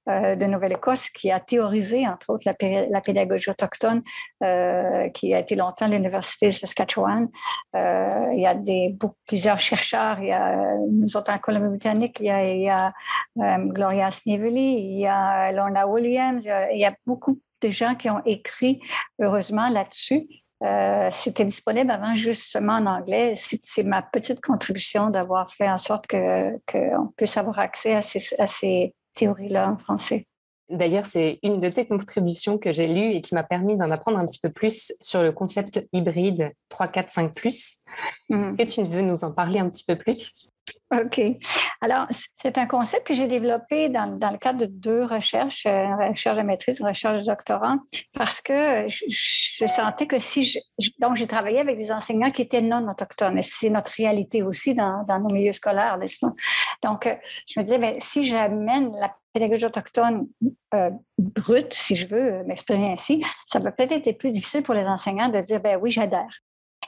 de 0.08 0.46
Nouvelle-Écosse, 0.46 1.10
qui 1.10 1.32
a 1.32 1.40
théorisé 1.40 2.08
entre 2.08 2.30
autres 2.30 2.44
la, 2.46 3.02
pédagogie 3.02 3.50
autochtone, 3.50 4.02
qui 5.14 5.34
a 5.34 5.40
été 5.40 5.56
longtemps 5.56 5.86
à 5.86 5.90
l'Université 5.90 6.48
de 6.48 6.52
Saskatchewan. 6.52 7.28
il 7.74 8.40
y 8.40 8.46
a 8.46 8.54
des, 8.54 8.96
plusieurs 9.26 9.60
chercheurs 9.60 9.87
il 9.94 10.26
y 10.26 10.32
a 10.32 10.78
nous 10.90 11.16
autres 11.18 11.32
en 11.32 11.38
Colombie-Britannique, 11.38 12.20
il 12.20 12.26
y 12.26 12.70
a, 12.70 12.94
euh, 13.40 13.58
Gloria 13.58 14.12
Snively, 14.12 14.94
il 14.94 15.00
y 15.00 15.08
a 15.08 15.52
Lorna 15.52 15.88
Williams, 15.88 16.46
il 16.46 16.80
y, 16.80 16.86
a, 16.86 16.94
beaucoup 17.06 17.40
de 17.62 17.70
gens 17.70 17.96
qui 17.96 18.10
ont 18.10 18.22
écrit, 18.26 18.82
heureusement, 19.20 19.70
là-dessus. 19.70 20.22
Euh, 20.64 21.10
c'était 21.12 21.46
disponible 21.46 21.92
avant 21.92 22.16
justement 22.16 22.74
en 22.74 22.86
anglais. 22.88 23.36
C'est 23.36 23.84
ma 23.84 24.02
petite 24.02 24.42
contribution 24.42 25.10
d'avoir 25.10 25.52
fait 25.52 25.70
en 25.70 25.78
sorte 25.78 26.08
qu'on 26.08 27.08
puisse 27.16 27.38
avoir 27.38 27.60
accès 27.60 27.94
à 27.94 28.02
ces, 28.02 28.20
à 28.40 28.48
ces 28.48 28.96
théories-là 29.14 29.72
en 29.72 29.78
français. 29.78 30.28
D'ailleurs, 30.70 31.06
c'est 31.06 31.40
une 31.44 31.60
de 31.60 31.70
tes 31.70 31.88
contributions 31.88 32.58
que 32.58 32.74
j'ai 32.74 32.88
lues 32.88 33.16
et 33.16 33.22
qui 33.22 33.34
m'a 33.36 33.44
permis 33.44 33.78
d'en 33.78 33.90
apprendre 33.90 34.18
un 34.18 34.26
petit 34.26 34.40
peu 34.40 34.50
plus 34.50 34.94
sur 35.00 35.24
le 35.24 35.32
concept 35.32 35.88
hybride 35.94 36.52
3, 36.70 36.90
4, 36.90 37.12
5 37.12 37.34
plus. 37.34 37.84
Que 38.30 38.64
tu 38.64 38.84
veux 38.84 39.02
nous 39.02 39.24
en 39.24 39.32
parler 39.32 39.60
un 39.60 39.70
petit 39.70 39.86
peu 39.86 39.96
plus? 39.96 40.47
OK. 40.96 41.22
Alors, 41.82 42.08
c'est 42.36 42.58
un 42.58 42.66
concept 42.66 43.08
que 43.08 43.14
j'ai 43.14 43.28
développé 43.28 43.90
dans, 43.90 44.06
le 44.06 44.38
cadre 44.38 44.60
de 44.60 44.66
deux 44.68 45.04
recherches, 45.04 45.66
euh, 45.66 45.84
une 45.84 46.12
recherche 46.12 46.38
de 46.38 46.44
maîtrise, 46.44 46.80
une 46.80 46.88
recherche 46.88 47.22
de 47.24 47.28
doctorat, 47.28 47.76
parce 48.14 48.40
que 48.40 48.88
je, 48.88 49.66
sentais 49.68 50.08
que 50.08 50.18
si 50.18 50.44
je, 50.44 50.90
donc 51.00 51.18
j'ai 51.18 51.28
travaillé 51.28 51.60
avec 51.60 51.78
des 51.78 51.92
enseignants 51.92 52.32
qui 52.32 52.42
étaient 52.42 52.62
non 52.62 52.90
autochtones, 52.90 53.38
et 53.38 53.44
c'est 53.44 53.70
notre 53.70 53.92
réalité 53.92 54.44
aussi 54.44 54.74
dans, 54.76 55.04
nos 55.08 55.34
milieux 55.34 55.52
scolaires, 55.52 55.98
n'est-ce 55.98 56.20
pas? 56.20 56.34
Donc, 56.82 57.06
euh, 57.06 57.16
je 57.48 57.60
me 57.60 57.66
disais, 57.66 57.80
ben, 57.80 57.96
si 58.00 58.24
j'amène 58.24 58.92
la 58.94 59.14
pédagogie 59.34 59.66
autochtone 59.66 60.28
euh, 60.74 60.90
brute, 61.18 61.74
si 61.74 61.98
je 61.98 62.08
veux 62.08 62.44
m'exprimer 62.46 62.94
ainsi, 62.94 63.22
ça 63.46 63.60
va 63.60 63.74
peut-être 63.74 64.08
être 64.08 64.18
plus 64.18 64.32
difficile 64.32 64.64
pour 64.64 64.74
les 64.74 64.88
enseignants 64.88 65.30
de 65.30 65.40
dire, 65.42 65.60
ben 65.60 65.78
oui, 65.82 65.92
j'adhère. 65.92 66.30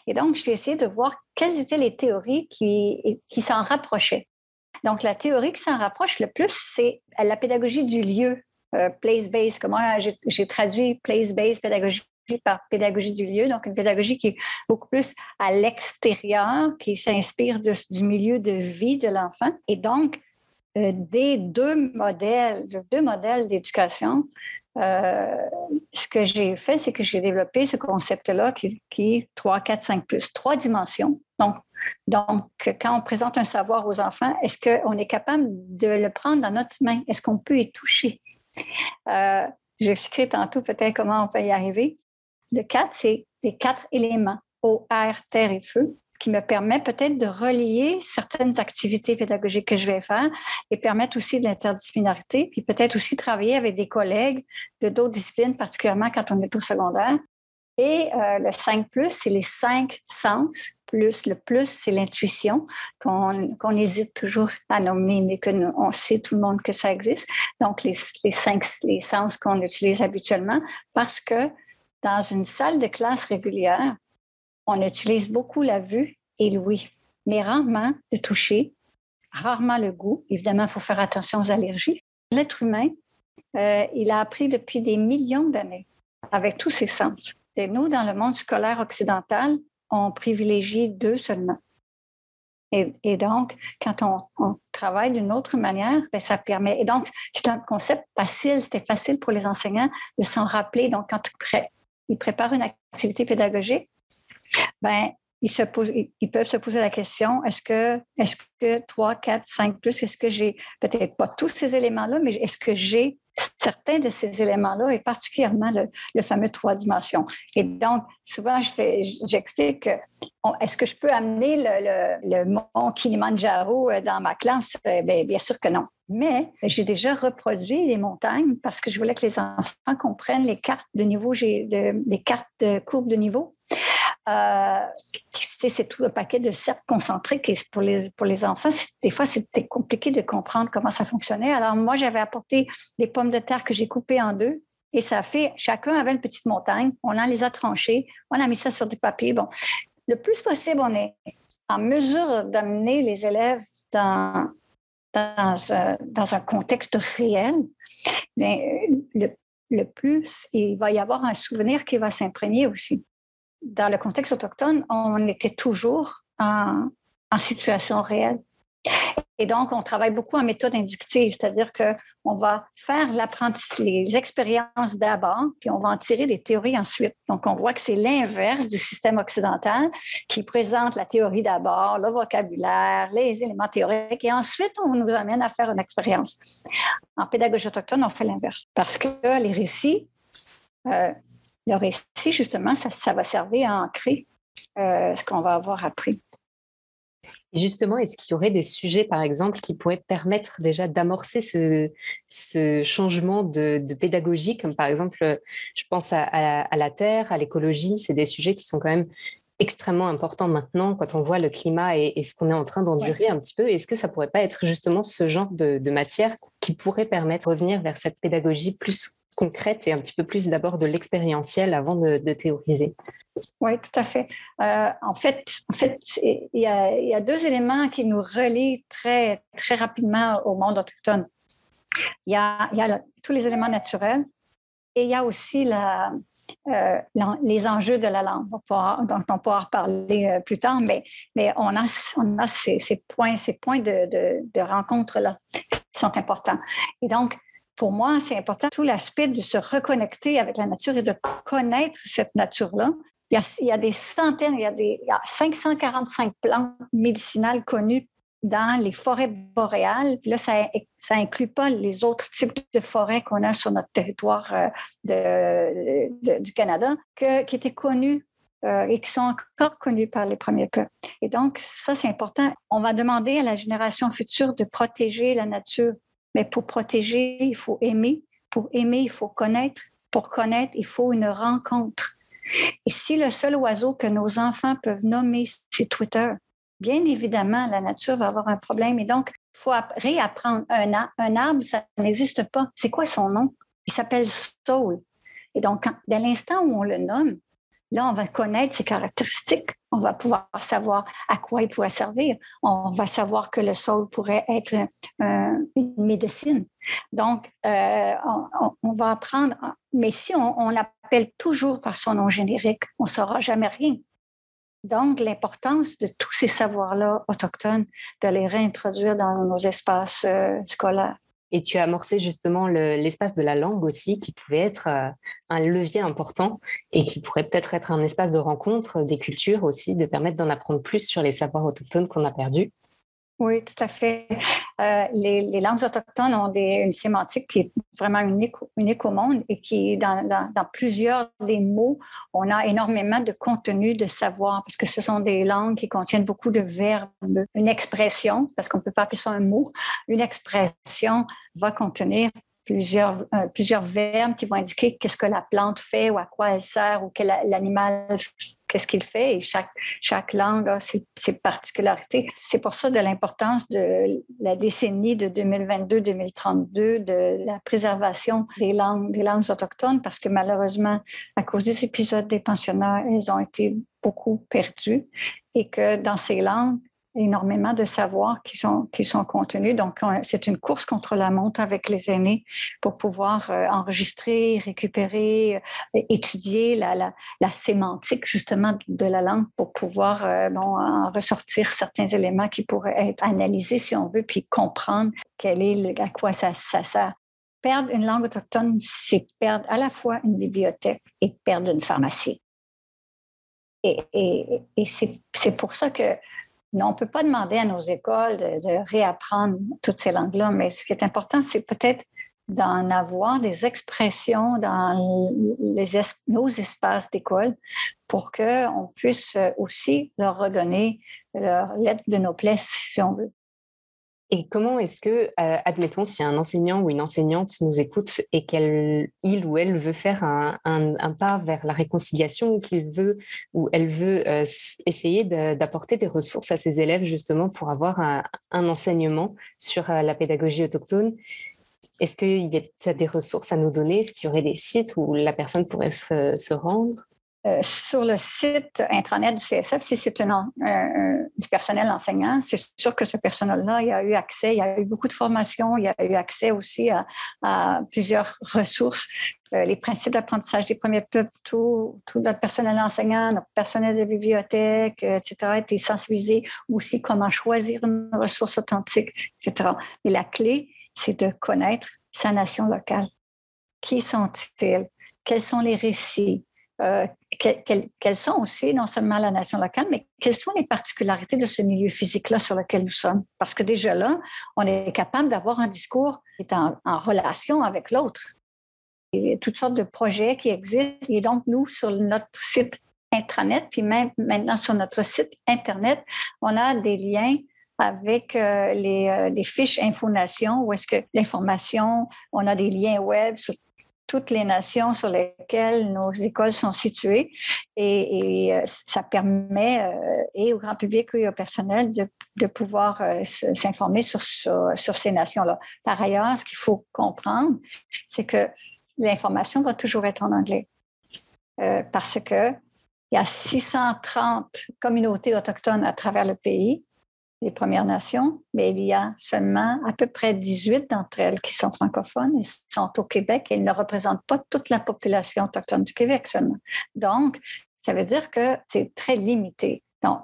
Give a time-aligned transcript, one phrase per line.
[0.09, 4.27] Et donc, j'ai essayé de voir quelles étaient les théories qui, qui s'en rapprochaient.
[4.83, 8.41] Donc, la théorie qui s'en rapproche le plus, c'est la pédagogie du lieu,
[8.75, 9.59] euh, place-based.
[9.59, 9.77] Comment
[10.25, 12.01] j'ai traduit place-based pédagogie
[12.43, 14.35] par pédagogie du lieu, donc une pédagogie qui est
[14.67, 19.51] beaucoup plus à l'extérieur, qui s'inspire du milieu de vie de l'enfant.
[19.67, 20.19] Et donc,
[20.77, 24.25] euh, des deux modèles, deux modèles d'éducation,
[24.75, 30.05] ce que j'ai fait, c'est que j'ai développé ce concept-là qui, est 3, 4, 5
[30.05, 31.19] plus, trois dimensions.
[31.37, 31.55] Donc,
[32.07, 32.49] donc,
[32.81, 36.51] quand on présente un savoir aux enfants, est-ce qu'on est capable de le prendre dans
[36.51, 37.01] notre main?
[37.07, 38.21] Est-ce qu'on peut y toucher?
[39.07, 39.47] Euh,
[39.79, 41.95] J'expliquerai tantôt peut-être comment on peut y arriver.
[42.51, 47.17] Le 4, c'est les quatre éléments, eau, air, terre et feu qui me permet peut-être
[47.17, 50.29] de relier certaines activités pédagogiques que je vais faire
[50.69, 54.45] et permettre aussi de l'interdisciplinarité, puis peut-être aussi travailler avec des collègues
[54.81, 57.17] de d'autres disciplines, particulièrement quand on est au secondaire.
[57.77, 62.67] Et euh, le 5 c'est les cinq sens, plus le plus, c'est l'intuition,
[62.99, 67.25] qu'on hésite toujours à nommer, mais qu'on sait tout le monde que ça existe.
[67.61, 67.93] Donc, les,
[68.25, 70.59] les cinq les sens qu'on utilise habituellement,
[70.93, 71.49] parce que
[72.03, 73.95] dans une salle de classe régulière,
[74.69, 76.89] on utilise beaucoup la vue et l'ouïe,
[77.25, 78.73] mais rarement le toucher,
[79.31, 80.23] rarement le goût.
[80.29, 82.01] Évidemment, il faut faire attention aux allergies.
[82.31, 82.89] L'être humain,
[83.57, 85.87] euh, il a appris depuis des millions d'années
[86.31, 87.33] avec tous ses sens.
[87.55, 89.57] Et nous, dans le monde scolaire occidental,
[89.89, 91.57] on privilégie deux seulement.
[92.71, 96.79] Et, donc, quand on, travaille d'une autre manière, ben, ça permet.
[96.79, 100.87] Et donc, c'est un concept facile, c'était facile pour les enseignants de s'en rappeler.
[100.87, 101.21] Donc, quand
[102.09, 103.89] ils préparent une activité pédagogique,
[104.81, 109.15] ben, ils, se posent, ils peuvent se poser la question est-ce que, est-ce que 3,
[109.15, 113.17] 4, 5 plus, est-ce que j'ai peut-être pas tous ces éléments-là, mais est-ce que j'ai
[113.61, 117.25] certains de ces éléments-là, et particulièrement le, fameux trois dimensions?
[117.55, 119.89] Et donc, souvent, j'explique
[120.59, 124.77] est-ce que je peux amener le, mont Kilimanjaro euh, dans ma classe?
[124.87, 125.85] Euh, bien, bien sûr que non.
[126.09, 130.59] Mais j'ai déjà reproduit les montagnes parce que je voulais que les enfants comprennent les
[130.59, 133.55] cartes de niveau, les cartes de courbe de niveau.
[134.27, 134.85] Euh,
[135.33, 138.69] c'est tout un paquet de cercles concentriques pour les, pour les enfants,
[139.01, 141.53] des fois, c'était compliqué de comprendre comment ça fonctionnait.
[141.53, 144.61] Alors, moi, j'avais apporté des pommes de terre que j'ai coupées en deux
[144.93, 146.91] et ça fait, chacun avait une petite montagne.
[147.03, 149.33] On en les a tranchées, on a mis ça sur du papier.
[149.33, 149.47] Bon,
[150.07, 151.15] le plus possible, on est
[151.67, 153.61] en mesure d'amener les élèves
[153.91, 154.49] dans,
[155.13, 157.53] dans, un contexte réel.
[158.35, 159.29] Mais le,
[159.69, 163.03] le plus, il va y avoir un souvenir qui va s'imprégner aussi
[163.61, 166.89] dans le contexte autochtone, on était toujours en,
[167.37, 168.39] situation réelle.
[169.41, 174.97] Et donc, on travaille beaucoup en méthode inductive, c'est-à-dire qu'on va faire l'apprentissage, les expériences
[174.97, 177.13] d'abord, puis on va en tirer des théories ensuite.
[177.29, 179.89] Donc, on voit que c'est l'inverse du système occidental
[180.27, 185.41] qui présente la théorie d'abord, le vocabulaire, les éléments théoriques, et ensuite, on nous amène
[185.41, 186.37] à faire une expérience.
[187.15, 189.07] En pédagogie autochtone, on fait l'inverse parce que
[189.41, 190.07] les récits
[191.67, 194.27] le récit, justement, ça, ça, va servir à ancrer
[194.77, 196.21] ce qu'on va avoir appris.
[197.53, 202.81] Justement, est-ce qu'il y aurait des sujets, par exemple, qui pourraient permettre déjà d'amorcer ce,
[202.83, 205.39] changement de, pédagogie, comme par exemple,
[205.75, 209.07] je pense à, la terre, à l'écologie, c'est des sujets qui sont quand même
[209.57, 213.27] extrêmement importants maintenant quand on voit le climat et, ce qu'on est en train d'endurer
[213.27, 213.67] un petit peu.
[213.67, 217.47] Est-ce que ça pourrait pas être justement ce genre de, de matière qui pourrait permettre
[217.47, 221.73] de revenir vers cette pédagogie plus concrète et un petit peu plus d'abord de l'expérientiel
[221.73, 222.93] avant de, théoriser.
[223.61, 224.27] Oui, tout à fait.
[224.61, 229.75] Euh, en fait, en fait il y, a, deux éléments qui nous relient très, très
[229.75, 231.25] rapidement au monde autochtone.
[232.27, 234.25] Il y a, tous les éléments naturels
[234.95, 235.69] et il y a aussi
[236.67, 236.97] euh,
[237.41, 241.87] les enjeux de la langue, dont on pourra reparler euh, plus tard, mais, on a,
[242.47, 245.61] ces, points, de, de rencontre-là qui
[245.95, 246.59] sont importants.
[247.01, 247.37] Et donc,
[247.79, 251.13] pour moi, c'est important tout l'aspect de se reconnecter avec la nature et de
[251.45, 252.91] connaître cette nature-là.
[253.31, 258.09] Il y, a, des centaines, il y a, des, 545 plantes médicinales connues
[258.43, 260.17] dans les forêts boréales.
[260.25, 260.67] Là, ça
[261.11, 266.97] n'inclut pas les autres types de forêts qu'on a sur notre territoire euh, du Canada,
[267.15, 268.27] qui étaient connues
[268.65, 270.89] euh, et qui sont encore connues par les premiers peuples.
[271.21, 272.51] Et donc, ça, c'est important.
[272.69, 275.93] On va demander à la génération future de protéger la nature
[276.35, 278.23] mais pour protéger, il faut aimer.
[278.49, 279.81] Pour aimer, il faut connaître.
[280.11, 282.15] Pour connaître, il faut une rencontre.
[282.85, 286.33] Et si le seul oiseau que nos enfants peuvent nommer, c'est Twitter,
[286.79, 288.97] bien évidemment, la nature va avoir un problème.
[288.99, 290.65] Et donc, il faut réapprendre.
[290.69, 292.69] Un, un arbre, ça n'existe pas.
[292.75, 293.53] C'est quoi son nom?
[293.85, 295.01] Il s'appelle Soul.
[295.55, 297.37] Et donc, dès l'instant où on le nomme,
[297.91, 299.71] Là, on va connaître ses caractéristiques.
[299.91, 302.35] On va pouvoir savoir à quoi il pourrait servir.
[302.61, 304.75] On va savoir que le sol pourrait être
[305.19, 306.65] une médecine.
[307.11, 308.13] Donc, euh,
[308.83, 309.55] on, va apprendre.
[309.93, 313.95] Mais si on, l'appelle toujours par son nom générique, on ne saura jamais rien.
[314.83, 317.85] Donc, l'importance de tous ces savoirs-là autochtones,
[318.21, 321.17] de les réintroduire dans nos espaces euh, scolaires.
[321.51, 325.09] Et tu as amorcé justement l'espace de la langue aussi, qui pouvait être euh,
[325.49, 326.59] un levier important
[326.91, 330.49] et qui pourrait peut-être être un espace de rencontre des cultures aussi, de permettre d'en
[330.49, 332.71] apprendre plus sur les savoirs autochtones qu'on a perdus.
[333.39, 334.27] Oui, tout à fait.
[334.81, 339.61] Euh, les, langues autochtones ont une sémantique qui est vraiment unique, unique au monde et
[339.61, 341.99] qui, dans, dans, plusieurs des mots,
[342.33, 346.25] on a énormément de contenu de savoir parce que ce sont des langues qui contiennent
[346.25, 347.09] beaucoup de verbes.
[347.55, 349.71] Une expression, parce qu'on ne peut pas appeler ça un mot,
[350.09, 351.25] une expression
[351.55, 352.29] va contenir
[352.65, 356.51] plusieurs, euh, plusieurs verbes qui vont indiquer qu'est-ce que la plante fait ou à quoi
[356.51, 358.05] elle sert ou quel l'animal
[358.69, 361.03] qu'est-ce qu'il fait et chaque, chaque langue a ses,
[361.43, 362.29] particularités.
[362.37, 369.11] C'est pour ça de l'importance de la décennie de 2022-2032 de la préservation des langues,
[369.11, 371.01] des langues autochtones parce que malheureusement,
[371.35, 375.07] à cause des épisodes des pensionnats, elles ont été beaucoup perdues
[375.55, 376.79] et que dans ces langues,
[377.19, 379.75] énormément de savoirs qui sont, qui sont contenus.
[379.75, 382.43] Donc, c'est une course contre la montre avec les aînés
[382.81, 385.61] pour pouvoir euh, enregistrer, récupérer,
[385.95, 391.09] euh, étudier la, la, la, sémantique justement de la langue pour pouvoir euh, bon, en
[391.09, 396.09] ressortir certains éléments qui pourraient être analysés si on veut, puis comprendre quel est à
[396.09, 397.13] quoi ça, ça sert.
[397.61, 402.41] Perdre une langue autochtone, c'est perdre à la fois une bibliothèque et perdre une pharmacie.
[403.83, 406.17] Et, et, et c'est pour ça que
[406.73, 410.69] non, on ne peut pas demander à nos écoles de, réapprendre toutes ces langues-là, mais
[410.69, 412.05] ce qui est important, c'est peut-être
[412.47, 417.55] d'en avoir des expressions dans les nos espaces d'école
[418.07, 420.99] pour qu'on puisse aussi leur redonner
[421.35, 423.31] leur lettre de noblesse, si on veut.
[424.31, 428.45] Et comment est-ce que, euh, admettons, si un enseignant ou une enseignante nous écoute et
[428.45, 430.59] qu'elle, il ou elle veut faire un,
[431.17, 433.17] pas vers la réconciliation ou qu'il veut
[433.53, 434.45] ou elle veut euh,
[434.85, 440.13] essayer d'apporter des ressources à ses élèves justement pour avoir un, enseignement sur euh, la
[440.13, 441.15] pédagogie autochtone,
[441.99, 444.01] est-ce qu'il y a des ressources à nous donner?
[444.01, 447.08] Est-ce qu'il y aurait des sites où la personne pourrait se rendre?
[447.47, 453.05] Euh, sur le site intranet du CSF, si c'est du personnel enseignant, c'est sûr que
[453.05, 455.95] ce personnel-là, il a eu accès, il y a eu beaucoup de formations, il a
[456.03, 456.89] eu accès aussi
[457.41, 459.07] à, plusieurs ressources.
[459.53, 465.01] Euh, les principes d'apprentissage des premiers peuples, tout, notre personnel enseignant, notre personnel de bibliothèque,
[465.03, 469.69] euh, etc., a été sensibilisé aussi comment choisir une ressource authentique, etc.
[470.03, 473.07] Mais la clé, c'est de connaître sa nation locale.
[473.79, 474.89] Qui sont-ils?
[475.23, 476.43] Quels sont les récits?
[477.39, 481.61] Quelles sont aussi non seulement la nation locale, mais quelles sont les particularités de ce
[481.61, 483.23] milieu physique-là sur lequel nous sommes?
[483.37, 484.19] Parce que déjà là,
[484.57, 488.35] on est capable d'avoir un discours qui est en, relation avec l'autre.
[489.41, 491.07] toutes sortes de projets qui existent.
[491.09, 492.79] Et donc, nous, sur notre site
[493.11, 496.03] intranet, puis même maintenant sur notre site Internet,
[496.41, 497.35] on a des liens
[497.79, 502.99] avec euh, les, euh, les, fiches Infonation, où est-ce que l'information, on a des liens
[502.99, 503.55] web sur
[504.09, 507.29] toutes les nations sur lesquelles nos écoles sont situées.
[507.75, 513.23] Et, euh, ça permet, euh, et au grand public et au personnel, de, pouvoir euh,
[513.23, 515.59] s'informer sur, sur, sur, ces nations-là.
[515.83, 517.59] Par ailleurs, ce qu'il faut comprendre,
[518.07, 518.49] c'est que
[518.97, 520.67] l'information va toujours être en anglais.
[521.57, 522.51] parce que
[523.11, 526.83] il y a 630 communautés autochtones à travers le pays
[527.41, 531.55] les Premières Nations, mais il y a seulement à peu près 18 d'entre elles qui
[531.55, 535.83] sont francophones et sont au Québec et elles ne représentent pas toute la population autochtone
[535.83, 536.57] du Québec seulement.
[536.95, 537.39] Donc,
[537.81, 539.83] ça veut dire que c'est très limité.
[540.03, 540.19] Donc,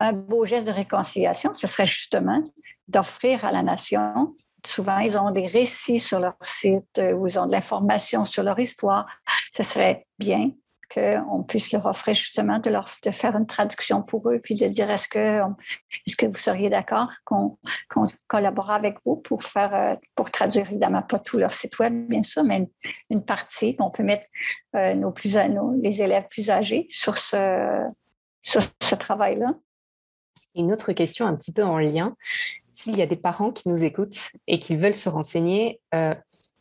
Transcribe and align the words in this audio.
un 0.00 0.12
beau 0.12 0.46
geste 0.46 0.66
de 0.66 0.72
réconciliation, 0.72 1.54
ce 1.54 1.66
serait 1.66 1.86
justement 1.86 2.42
d'offrir 2.88 3.44
à 3.44 3.52
la 3.52 3.62
nation 3.62 4.34
souvent, 4.66 4.98
ils 4.98 5.16
ont 5.18 5.30
des 5.30 5.46
récits 5.46 6.00
sur 6.00 6.20
leur 6.20 6.36
site 6.42 6.98
euh, 6.98 7.12
ou 7.12 7.26
ils 7.26 7.38
ont 7.38 7.46
de 7.46 7.52
l'information 7.52 8.24
sur 8.24 8.42
leur 8.42 8.58
histoire. 8.58 9.06
Ce 9.52 9.62
serait 9.62 10.06
bien 10.18 10.50
qu'on 10.94 11.42
puisse 11.42 11.72
leur 11.72 11.86
offrir 11.86 12.14
justement 12.14 12.60
de, 12.60 12.70
faire 13.10 13.36
une 13.36 13.46
traduction 13.46 14.02
pour 14.02 14.30
eux, 14.30 14.38
puis 14.38 14.54
de 14.54 14.66
dire 14.68 14.90
est-ce 14.90 15.08
que, 15.08 15.40
est-ce 16.06 16.16
que 16.16 16.26
vous 16.26 16.38
seriez 16.38 16.70
d'accord 16.70 17.10
qu'on, 17.24 17.58
collabore 18.28 18.70
avec 18.70 18.98
vous 19.04 19.16
pour 19.16 19.42
faire, 19.42 19.74
euh, 19.74 19.94
pour 20.14 20.30
traduire 20.30 20.70
évidemment 20.70 21.02
pas 21.02 21.18
tout 21.18 21.38
leur 21.38 21.52
site 21.52 21.78
web, 21.78 22.08
bien 22.08 22.22
sûr, 22.22 22.44
mais 22.44 22.68
une, 23.10 23.24
partie. 23.24 23.76
On 23.80 23.90
peut 23.90 24.02
mettre 24.02 24.26
euh, 24.76 24.94
nos 24.94 25.10
plus, 25.10 25.36
les 25.80 26.02
élèves 26.02 26.28
plus 26.28 26.50
âgés 26.50 26.86
sur 26.90 27.18
ce, 27.18 27.86
sur 28.42 28.62
ce 28.80 28.94
travail-là. 28.94 29.46
Une 30.54 30.72
autre 30.72 30.92
question 30.92 31.26
un 31.26 31.34
petit 31.34 31.52
peu 31.52 31.64
en 31.64 31.78
lien. 31.78 32.14
S'il 32.74 32.96
y 32.96 33.02
a 33.02 33.06
des 33.06 33.16
parents 33.16 33.50
qui 33.50 33.68
nous 33.68 33.82
écoutent 33.82 34.30
et 34.46 34.60
qui 34.60 34.76
veulent 34.76 34.94
se 34.94 35.08
renseigner, 35.08 35.80
euh, 35.94 36.14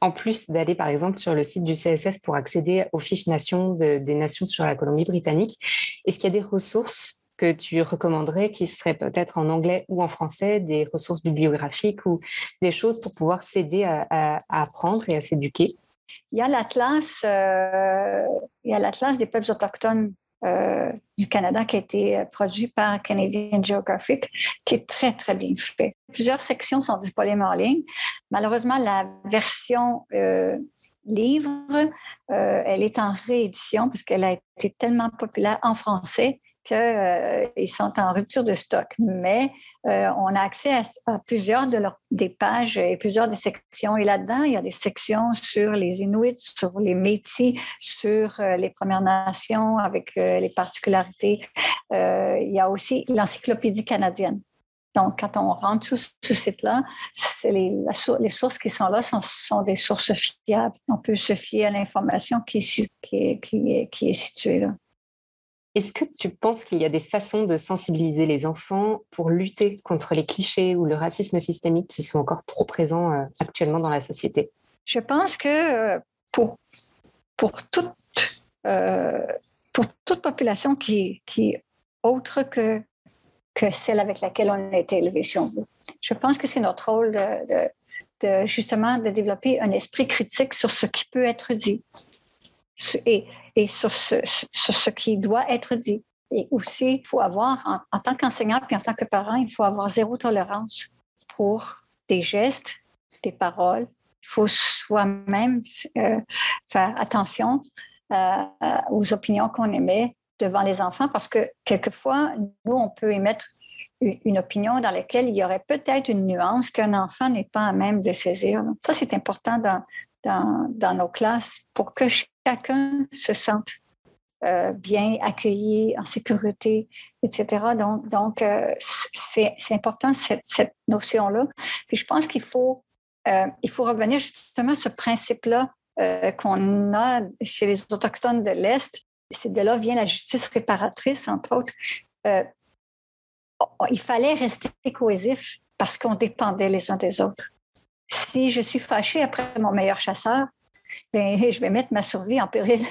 en 0.04 0.12
plus 0.12 0.50
d'aller 0.50 0.76
par 0.76 0.90
exemple 0.90 1.18
sur 1.18 1.34
le 1.34 1.44
site 1.44 1.64
du 1.64 1.76
CSF 1.76 2.20
pour 2.22 2.36
accéder 2.36 2.86
aux 2.92 3.00
fiches 3.00 3.28
nations 3.28 3.74
des 3.74 4.16
nations 4.16 4.46
sur 4.46 4.66
la 4.66 4.76
Colombie-Britannique, 4.76 5.58
est-ce 6.06 6.20
qu'il 6.20 6.26
y 6.26 6.38
a 6.38 6.42
des 6.42 6.46
ressources 6.46 7.22
que 7.38 7.54
tu 7.54 7.82
recommanderais 7.82 8.52
qui 8.52 8.68
seraient 8.68 8.96
peut-être 8.96 9.38
en 9.38 9.50
anglais 9.50 9.86
ou 9.88 10.04
en 10.04 10.10
français, 10.10 10.60
des 10.60 10.86
ressources 10.92 11.24
bibliographiques 11.24 12.06
ou 12.06 12.20
des 12.62 12.72
choses 12.72 13.00
pour 13.00 13.14
pouvoir 13.14 13.44
s'aider 13.44 13.86
à, 13.86 14.44
apprendre 14.50 15.08
et 15.08 15.16
à 15.16 15.22
s'éduquer? 15.22 15.74
Il 16.34 16.38
y 16.38 16.42
a 16.42 16.50
l'atlas, 16.50 17.22
euh, 17.24 18.28
il 18.66 18.72
y 18.72 18.76
a 18.76 18.80
l'atlas 18.80 19.18
des 19.18 19.26
peuples 19.26 19.50
autochtones 19.50 20.14
euh, 20.46 20.92
du 21.18 21.28
Canada 21.30 21.64
qui 21.64 21.78
a 21.78 21.80
été 21.80 22.18
euh, 22.18 22.26
produit 22.26 22.68
par 22.68 23.02
Canadian 23.02 23.64
Geographic, 23.64 24.30
qui 24.66 24.76
est 24.76 24.88
très, 24.88 25.14
très 25.14 25.36
bien 25.36 25.54
fait. 25.56 25.96
Plusieurs 26.12 26.42
sections 26.42 26.82
sont 26.82 26.98
disponibles 26.98 27.44
en 27.44 27.54
ligne. 27.54 27.84
Malheureusement, 28.30 28.78
la 28.78 29.08
version 29.26 30.06
euh, 30.14 30.58
livre, 31.06 31.50
elle 32.30 32.82
est 32.82 32.98
en 32.98 33.14
réédition 33.28 33.90
parce 33.90 34.04
qu'elle 34.04 34.24
a 34.24 34.38
été 34.58 34.70
tellement 34.78 35.10
populaire 35.10 35.60
en 35.62 35.76
français 35.76 36.40
qu'ils 36.64 36.78
euh, 36.78 37.68
sont 37.68 37.92
en 37.98 38.14
rupture 38.14 38.44
de 38.44 38.54
stock, 38.54 38.94
mais 38.98 39.52
euh, 39.86 40.12
on 40.18 40.34
a 40.34 40.40
accès 40.40 40.82
à, 41.06 41.20
plusieurs 41.20 41.68
de 41.68 41.78
leurs 41.78 42.00
des 42.12 42.30
pages 42.30 42.78
et 42.78 42.96
plusieurs 42.98 43.28
des 43.28 43.36
sections. 43.36 43.98
Et 43.98 44.04
là-dedans, 44.04 44.44
il 44.44 44.54
y 44.54 44.58
a 44.58 44.62
des 44.62 44.72
sections 44.72 45.34
sur 45.34 45.72
les 45.72 46.02
Inuits, 46.02 46.38
sur 46.38 46.80
les 46.80 46.96
Métis, 46.96 47.60
sur 47.80 48.40
euh, 48.40 48.56
les 48.56 48.70
Premières 48.70 49.02
Nations 49.02 49.78
avec 49.78 50.16
les 50.16 50.52
particularités. 50.56 51.42
il 51.92 52.52
y 52.52 52.60
a 52.60 52.70
aussi 52.70 53.04
l'encyclopédie 53.10 53.86
canadienne. 53.86 54.42
Donc, 54.96 55.20
quand 55.20 55.38
on 55.38 55.54
rentre 55.54 55.88
sur 55.88 55.98
ce 55.98 56.34
site-là, 56.34 56.84
les, 57.44 58.30
sources 58.30 58.60
qui 58.60 58.70
sont 58.70 58.88
là 58.88 59.02
sont, 59.02 59.62
des 59.64 59.76
sources 59.76 60.14
fiables. 60.14 60.76
On 60.88 60.98
peut 60.98 61.16
se 61.16 61.34
fier 61.34 61.66
à 61.66 61.72
l'information 61.72 62.42
qui 62.42 62.60
est 62.60 64.14
située 64.14 64.60
là. 64.60 64.70
Est-ce 65.76 65.92
que 65.92 66.06
tu 66.06 66.30
penses 66.30 66.64
qu'il 66.64 66.80
y 66.80 66.86
a 66.86 66.90
des 66.90 67.00
façons 67.00 67.46
de 67.46 67.58
sensibiliser 67.58 68.28
les 68.28 68.46
enfants 68.46 69.02
pour 69.10 69.32
lutter 69.32 69.80
contre 69.84 70.14
les 70.14 70.26
clichés 70.26 70.76
ou 70.76 70.86
le 70.86 70.96
racisme 70.96 71.40
systémique 71.40 71.88
qui 71.88 72.04
sont 72.04 72.20
encore 72.20 72.44
trop 72.46 72.64
présents 72.64 73.12
euh, 73.12 73.24
actuellement 73.40 73.80
dans 73.80 73.90
la 73.90 74.02
société? 74.02 74.52
Je 74.86 75.00
pense 75.00 75.36
que 75.36 75.48
euh, 75.96 76.00
pour, 76.32 76.58
pour, 77.38 77.64
toute, 77.64 77.92
euh, 78.68 79.26
pour 79.72 79.86
toute 80.06 80.22
population 80.22 80.76
qui, 80.76 81.24
qui 81.26 81.58
autre 82.04 82.44
que, 82.44 82.80
que 83.56 83.72
celle 83.72 84.00
avec 84.00 84.22
laquelle 84.22 84.52
on 84.52 84.74
a 84.74 84.78
été 84.78 84.98
élevé, 85.00 85.24
si 85.24 85.40
on 85.40 85.48
veut, 85.48 85.66
je 86.02 86.14
pense 86.14 86.38
que 86.38 86.46
c'est 86.48 86.60
notre 86.60 86.92
rôle 86.92 87.14
de, 88.22 88.46
justement 88.46 89.00
de 89.00 89.10
développer 89.10 89.60
un 89.60 89.72
esprit 89.72 90.08
critique 90.08 90.54
sur 90.54 90.70
ce 90.70 90.86
qui 90.86 91.06
peut 91.06 91.24
être 91.24 91.54
dit 91.54 91.84
et, 93.06 93.28
et 93.56 93.68
sur, 93.68 93.92
ce, 93.92 94.16
ce, 94.24 94.90
qui 94.90 95.18
doit 95.18 95.50
être 95.50 95.76
dit. 95.76 96.04
Et 96.32 96.48
aussi, 96.50 96.96
il 97.04 97.08
faut 97.08 97.20
avoir, 97.20 97.84
en, 97.92 98.00
tant 98.00 98.16
qu'enseignant 98.16 98.60
puis 98.66 98.76
en 98.76 98.80
tant 98.80 98.94
que 98.94 99.06
parent, 99.06 99.36
il 99.36 99.52
faut 99.52 99.64
avoir 99.64 99.90
zéro 99.90 100.18
tolérance 100.18 100.88
pour 101.36 101.76
des 102.08 102.22
gestes, 102.22 102.76
des 103.22 103.32
paroles. 103.32 103.88
Il 104.24 104.28
faut 104.28 104.48
soi-même 104.48 105.62
euh, 105.98 106.20
faire 106.72 107.00
attention 107.00 107.62
euh, 108.12 108.46
aux 108.90 109.14
opinions 109.14 109.50
qu'on 109.50 109.72
émet 109.74 110.16
devant 110.40 110.62
les 110.62 110.82
enfants 110.82 111.08
parce 111.08 111.28
que 111.28 111.50
quelquefois, 111.66 112.34
nous, 112.66 112.74
on 112.74 112.90
peut 112.90 113.12
émettre 113.12 113.46
une 114.02 114.38
opinion 114.38 114.80
dans 114.80 114.92
laquelle 114.92 115.30
il 115.30 115.38
y 115.38 115.44
aurait 115.44 115.64
peut-être 115.66 116.10
une 116.10 116.28
nuance 116.28 116.70
qu'un 116.70 116.94
enfant 116.94 117.30
n'est 117.30 117.50
pas 117.52 117.68
à 117.68 117.74
même 117.74 118.02
de 118.02 118.12
saisir. 118.12 118.64
Ça, 118.86 118.94
c'est 118.94 119.14
important 119.14 119.60
dans, 120.24 120.94
nos 120.96 121.10
classes 121.10 121.60
pour 121.74 121.94
que 121.94 122.06
chacun 122.08 123.06
se 123.12 123.34
sente 123.34 123.72
euh, 124.44 124.74
bien 124.74 125.18
accueilli, 125.22 125.96
en 125.98 126.06
sécurité, 126.06 126.88
etc. 127.22 127.76
Donc, 128.06 128.42
euh, 128.42 128.74
c'est 128.80 129.56
important 129.72 130.14
cette, 130.14 130.74
notion-là. 130.88 131.48
Puis 131.88 131.98
je 131.98 132.06
pense 132.06 132.28
qu'il 132.28 132.42
faut, 132.42 132.84
euh, 133.28 133.48
faut 133.70 133.84
revenir 133.84 134.20
justement 134.20 134.74
à 134.74 134.76
ce 134.76 134.90
principe-là 134.90 135.70
qu'on 136.38 136.94
a 136.96 137.22
chez 137.44 137.68
les 137.68 137.84
Autochtones 137.84 138.44
de 138.44 138.50
l'Est. 138.50 139.00
C'est 139.30 139.54
de 139.54 139.62
là 139.62 139.78
vient 139.78 139.96
la 139.96 140.06
justice 140.06 140.48
réparatrice, 140.48 141.28
entre 141.28 141.56
autres. 141.56 141.74
il 142.26 144.00
fallait 144.00 144.34
rester 144.34 144.70
cohésif 144.92 145.60
parce 145.78 145.98
qu'on 145.98 146.16
dépendait 146.16 146.70
les 146.70 146.90
uns 146.92 146.98
des 146.98 147.22
autres. 147.22 147.54
Si 148.08 148.52
je 148.52 148.62
suis 148.62 148.80
fâchée 148.80 149.22
après 149.22 149.48
mon 149.60 149.72
meilleur 149.72 150.00
chasseur, 150.00 150.48
ben, 151.12 151.38
je 151.38 151.60
vais 151.60 151.70
mettre 151.70 151.94
ma 151.94 152.04
survie 152.04 152.42
en 152.42 152.48
péril. 152.48 152.82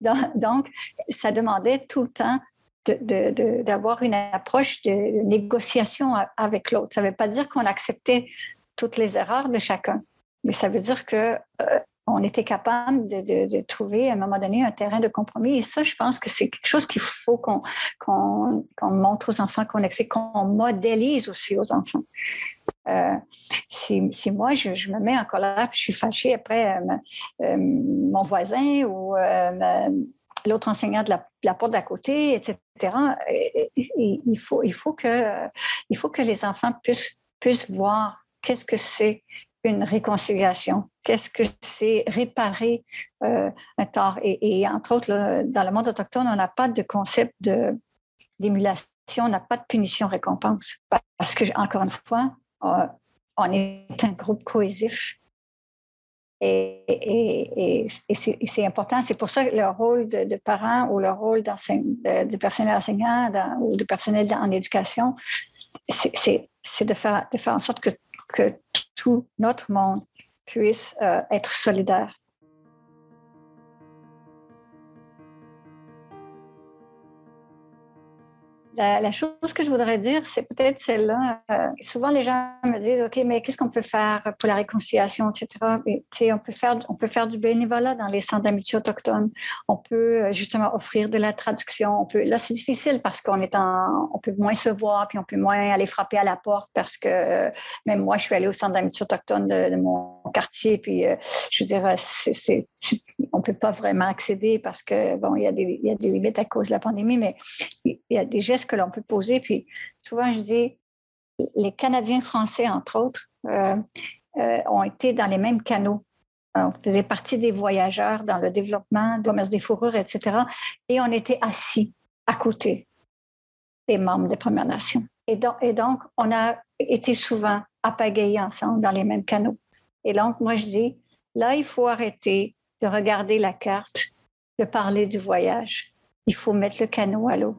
Donc, 0.34 0.70
ça 1.08 1.32
demandait 1.32 1.86
tout 1.86 2.02
le 2.02 2.10
temps 2.10 2.38
d'avoir 2.84 4.02
une 4.02 4.14
approche 4.14 4.82
de 4.82 4.90
négociation 5.24 6.14
avec 6.36 6.72
l'autre. 6.72 6.94
Ça 6.94 7.02
ne 7.02 7.08
veut 7.08 7.14
pas 7.14 7.28
dire 7.28 7.48
qu'on 7.48 7.66
acceptait 7.66 8.26
toutes 8.76 8.96
les 8.96 9.16
erreurs 9.16 9.48
de 9.48 9.58
chacun, 9.58 10.02
mais 10.44 10.52
ça 10.52 10.68
veut 10.68 10.80
dire 10.80 11.04
que 11.04 11.36
euh, 11.60 11.78
on 12.06 12.22
était 12.22 12.44
capable 12.44 13.06
de, 13.08 13.60
trouver 13.62 14.10
à 14.10 14.14
un 14.14 14.16
moment 14.16 14.38
donné 14.38 14.64
un 14.64 14.70
terrain 14.70 15.00
de 15.00 15.08
compromis. 15.08 15.58
Et 15.58 15.62
ça, 15.62 15.82
je 15.82 15.94
pense 15.94 16.18
que 16.18 16.28
c'est 16.28 16.48
quelque 16.48 16.66
chose 16.66 16.86
qu'il 16.86 17.02
faut 17.02 17.36
qu'on 17.36 17.62
montre 18.82 19.30
aux 19.30 19.40
enfants, 19.40 19.64
qu'on 19.64 19.82
explique, 19.82 20.10
qu'on 20.10 20.44
modélise 20.44 21.28
aussi 21.28 21.56
aux 21.58 21.72
enfants. 21.72 22.02
Euh, 22.88 23.16
si, 23.68 24.30
moi, 24.30 24.54
je, 24.54 24.90
me 24.90 24.98
mets 24.98 25.18
en 25.18 25.24
colère, 25.24 25.68
puis 25.70 25.78
je 25.78 25.82
suis 25.84 25.92
fâchée 25.92 26.34
après 26.34 26.76
euh, 26.76 26.96
euh, 27.42 27.56
mon 27.58 28.22
voisin 28.24 28.84
ou 28.84 29.14
l'autre 30.46 30.68
enseignant 30.68 31.02
de 31.02 31.10
la, 31.10 31.54
porte 31.54 31.72
d'à 31.72 31.82
côté, 31.82 32.34
etc., 32.34 32.58
il, 33.76 34.38
faut, 34.38 34.62
il, 34.62 34.72
faut 34.72 34.94
que, 34.94 35.48
il 35.90 35.98
faut 35.98 36.08
que 36.08 36.22
les 36.22 36.44
enfants 36.44 36.72
puissent, 36.82 37.18
puissent 37.38 37.70
voir 37.70 38.24
qu'est-ce 38.40 38.64
que 38.64 38.78
c'est 38.78 39.22
une 39.64 39.84
réconciliation, 39.84 40.88
qu'est-ce 41.04 41.28
que 41.28 41.42
c'est 41.60 42.04
réparer 42.06 42.82
un 43.20 43.52
tort. 43.92 44.18
Et, 44.22 44.66
entre 44.66 44.94
autres, 44.94 45.42
dans 45.44 45.64
le 45.64 45.70
monde 45.70 45.88
autochtone, 45.88 46.26
on 46.26 46.36
n'a 46.36 46.48
pas 46.48 46.68
de 46.68 46.80
concept 46.80 47.34
d'émulation, 48.38 48.88
on 49.18 49.28
n'a 49.28 49.40
pas 49.40 49.58
de 49.58 49.64
punition-récompense. 49.68 50.78
Parce 51.18 51.34
que, 51.34 51.44
encore 51.54 51.82
une 51.82 51.90
fois, 51.90 52.34
on 52.60 53.52
est 53.52 54.04
un 54.04 54.12
groupe 54.12 54.44
cohésif. 54.44 55.16
Et, 56.42 57.86
c'est 58.14 58.64
important. 58.64 59.02
C'est 59.02 59.18
pour 59.18 59.28
ça 59.28 59.44
que 59.44 59.54
le 59.54 59.68
rôle 59.68 60.08
de, 60.08 60.36
parents 60.36 60.88
ou 60.88 60.98
le 60.98 61.10
rôle 61.10 61.42
du 61.42 62.38
personnel 62.38 62.76
enseignant 62.76 63.30
ou 63.60 63.76
du 63.76 63.84
personnel 63.84 64.26
en 64.34 64.50
éducation, 64.50 65.14
c'est 65.88 66.84
de 66.84 66.94
faire, 66.94 67.28
en 67.46 67.58
sorte 67.58 67.80
que, 67.80 67.90
que 68.28 68.54
tout 68.94 69.26
notre 69.38 69.70
monde 69.70 70.02
puisse 70.46 70.96
euh, 71.00 71.22
être 71.30 71.52
solidaire. 71.52 72.19
La, 78.80 79.12
chose 79.12 79.52
que 79.54 79.62
je 79.62 79.68
voudrais 79.68 79.98
dire, 79.98 80.26
c'est 80.26 80.42
peut-être 80.42 80.80
celle-là. 80.80 81.42
Euh, 81.50 81.68
souvent, 81.82 82.08
les 82.08 82.22
gens 82.22 82.50
me 82.64 82.78
disent, 82.78 83.02
OK, 83.02 83.20
mais 83.26 83.42
qu'est-ce 83.42 83.58
qu'on 83.58 83.68
peut 83.68 83.82
faire 83.82 84.22
pour 84.38 84.46
la 84.46 84.54
réconciliation, 84.54 85.30
etc. 85.30 85.58
on, 86.32 86.38
peut 86.38 86.52
faire, 86.52 86.78
on 86.88 86.94
peut 86.94 87.06
faire 87.06 87.26
du 87.26 87.36
bénévolat 87.36 87.94
dans 87.94 88.06
les 88.06 88.22
centres 88.22 88.44
d'amitié 88.44 88.78
autochtones. 88.78 89.30
On 89.68 89.76
peut 89.76 90.24
euh, 90.24 90.32
justement 90.32 90.74
offrir 90.74 91.10
de 91.10 91.18
la 91.18 91.34
traduction. 91.34 92.06
Là, 92.14 92.38
c'est 92.38 92.54
difficile 92.54 93.02
parce 93.02 93.20
qu'on 93.20 93.36
est 93.36 93.54
en, 93.54 94.08
on 94.14 94.18
peut 94.18 94.34
moins 94.38 94.54
se 94.54 94.70
voir, 94.70 95.08
puis 95.08 95.18
on 95.18 95.24
peut 95.24 95.36
moins 95.36 95.72
aller 95.72 95.86
frapper 95.86 96.16
à 96.16 96.24
la 96.24 96.36
porte 96.36 96.70
parce 96.72 96.96
que 96.96 97.08
euh, 97.08 97.50
même 97.84 98.02
moi, 98.02 98.16
je 98.16 98.22
suis 98.22 98.34
allée 98.34 98.48
au 98.48 98.52
centre 98.52 98.72
d'amitié 98.72 99.04
autochtone 99.04 99.46
de, 99.46 99.76
mon 99.76 100.22
quartier, 100.32 100.78
puis 100.78 101.04
je 101.50 101.64
veux 101.64 101.68
dire, 101.68 101.94
c'est, 101.96 102.66
on 103.32 103.42
peut 103.42 103.52
pas 103.52 103.72
vraiment 103.72 104.06
accéder 104.06 104.58
parce 104.58 104.82
que, 104.82 105.16
bon, 105.16 105.34
il 105.34 105.42
y, 105.42 105.62
il 105.62 105.86
y 105.86 105.90
a 105.90 105.94
des 105.96 106.10
limites 106.10 106.38
à 106.38 106.44
cause 106.44 106.68
de 106.68 106.72
la 106.72 106.78
pandémie, 106.78 107.18
mais 107.18 107.36
il 107.84 107.98
y 108.10 108.18
a 108.18 108.24
des 108.24 108.40
gestes 108.40 108.69
que 108.70 108.76
l'on 108.76 108.90
peut 108.90 109.02
poser. 109.02 109.40
Puis 109.40 109.66
souvent, 109.98 110.30
je 110.30 110.40
dis, 110.40 110.78
les 111.56 111.72
Canadiens 111.72 112.20
français, 112.20 112.68
entre 112.68 112.98
autres, 112.98 113.28
euh, 113.46 113.76
euh, 114.36 114.58
ont 114.66 114.84
été 114.84 115.12
dans 115.12 115.26
les 115.26 115.38
mêmes 115.38 115.62
canaux. 115.62 116.04
On 116.54 116.72
faisait 116.72 117.02
partie 117.02 117.38
des 117.38 117.50
voyageurs 117.50 118.24
dans 118.24 118.38
le 118.38 118.50
développement 118.50 119.18
du 119.18 119.24
commerce 119.24 119.50
des 119.50 119.60
fourrures, 119.60 119.94
etc. 119.94 120.38
Et 120.88 121.00
on 121.00 121.10
était 121.12 121.38
assis 121.40 121.94
à 122.26 122.34
côté 122.34 122.86
des 123.88 123.98
membres 123.98 124.28
des 124.28 124.36
Premières 124.36 124.64
Nations. 124.64 125.04
Et 125.26 125.36
donc, 125.36 125.56
et 125.60 125.72
donc 125.72 126.00
on 126.16 126.30
a 126.32 126.56
été 126.78 127.14
souvent 127.14 127.62
à 127.82 127.92
pagayer 127.92 128.40
ensemble 128.40 128.80
dans 128.80 128.90
les 128.90 129.04
mêmes 129.04 129.24
canaux. 129.24 129.58
Et 130.04 130.12
donc, 130.12 130.40
moi, 130.40 130.56
je 130.56 130.64
dis, 130.64 130.98
là, 131.34 131.54
il 131.54 131.64
faut 131.64 131.86
arrêter 131.86 132.56
de 132.82 132.86
regarder 132.86 133.38
la 133.38 133.52
carte, 133.52 134.06
de 134.58 134.64
parler 134.64 135.06
du 135.06 135.18
voyage. 135.18 135.92
Il 136.26 136.34
faut 136.34 136.52
mettre 136.52 136.76
le 136.80 136.86
canot 136.86 137.28
à 137.28 137.36
l'eau 137.36 137.56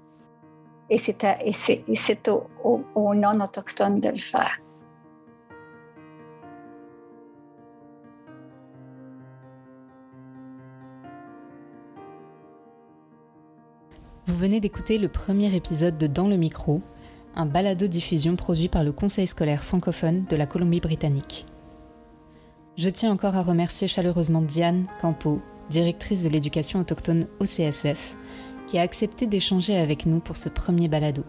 et 0.92 0.98
c'est 0.98 2.30
aux, 2.30 3.14
non-autochtones 3.16 4.02
de 4.02 4.10
le 4.10 4.18
faire. 4.18 4.60
Vous 14.28 14.36
venez 14.36 14.60
d'écouter 14.60 14.98
le 14.98 15.08
premier 15.08 15.56
épisode 15.56 15.98
de 15.98 16.08
Dans 16.08 16.28
le 16.28 16.36
micro, 16.36 16.82
un 17.36 17.46
balado-diffusion 17.46 18.36
produit 18.36 18.68
par 18.68 18.84
le 18.84 18.92
Conseil 18.92 19.28
scolaire 19.28 19.64
francophone 19.64 20.26
de 20.30 20.36
la 20.36 20.46
Colombie-Britannique. 20.46 21.46
Je 22.76 22.90
tiens 22.90 23.12
encore 23.12 23.36
à 23.36 23.44
remercier 23.44 23.88
chaleureusement 23.88 24.42
Diane 24.42 24.88
Campo, 25.02 25.42
directrice 25.70 26.24
de 26.24 26.30
l'éducation 26.30 26.80
autochtone 26.80 27.28
au 27.40 27.46
CSF, 27.46 28.16
qui 28.72 28.78
a 28.78 28.84
accepté 28.84 29.28
d'échanger 29.28 29.76
avec 29.78 30.06
nous 30.06 30.22
pour 30.22 30.38
ce 30.38 30.48
premier 30.48 30.88
balado. 30.88 31.26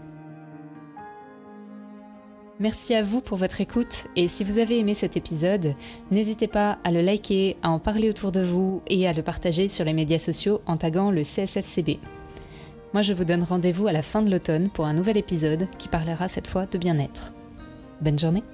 Merci 2.61 2.95
à 2.95 3.03
vous 3.03 3.21
pour 3.21 3.37
votre 3.37 3.61
écoute 3.61 4.07
et 4.15 4.29
si 4.29 4.45
vous 4.45 4.59
avez 4.59 4.79
aimé 4.79 4.95
cet 4.95 5.17
épisode, 5.17 5.75
n'hésitez 6.13 6.47
pas 6.47 6.79
à 6.85 6.93
le 6.93 7.01
liker, 7.01 7.57
à 7.63 7.71
en 7.71 7.81
parler 7.81 8.09
autour 8.09 8.31
de 8.31 8.41
vous 8.41 8.81
et 8.87 9.09
à 9.09 9.13
le 9.13 9.23
partager 9.23 9.69
sur 9.69 9.85
les 9.85 9.93
médias 9.93 10.21
sociaux 10.21 10.61
en 10.67 10.77
taguant 10.77 11.11
le 11.11 11.23
CSFCB. 11.23 11.99
Moi 12.93 13.03
je 13.03 13.13
vous 13.13 13.25
donne 13.25 13.43
rendez-vous 13.43 13.89
à 13.89 13.93
la 13.93 14.03
fin 14.03 14.23
de 14.23 14.31
l'automne 14.31 14.71
pour 14.71 14.87
un 14.87 14.95
nouvel 14.95 15.17
épisode 15.17 15.67
qui 15.79 15.89
parlera 15.89 16.29
cette 16.29 16.47
fois 16.47 16.67
de 16.67 16.79
bien-être. 16.79 17.35
Bonne 18.03 18.21
journée 18.21 18.45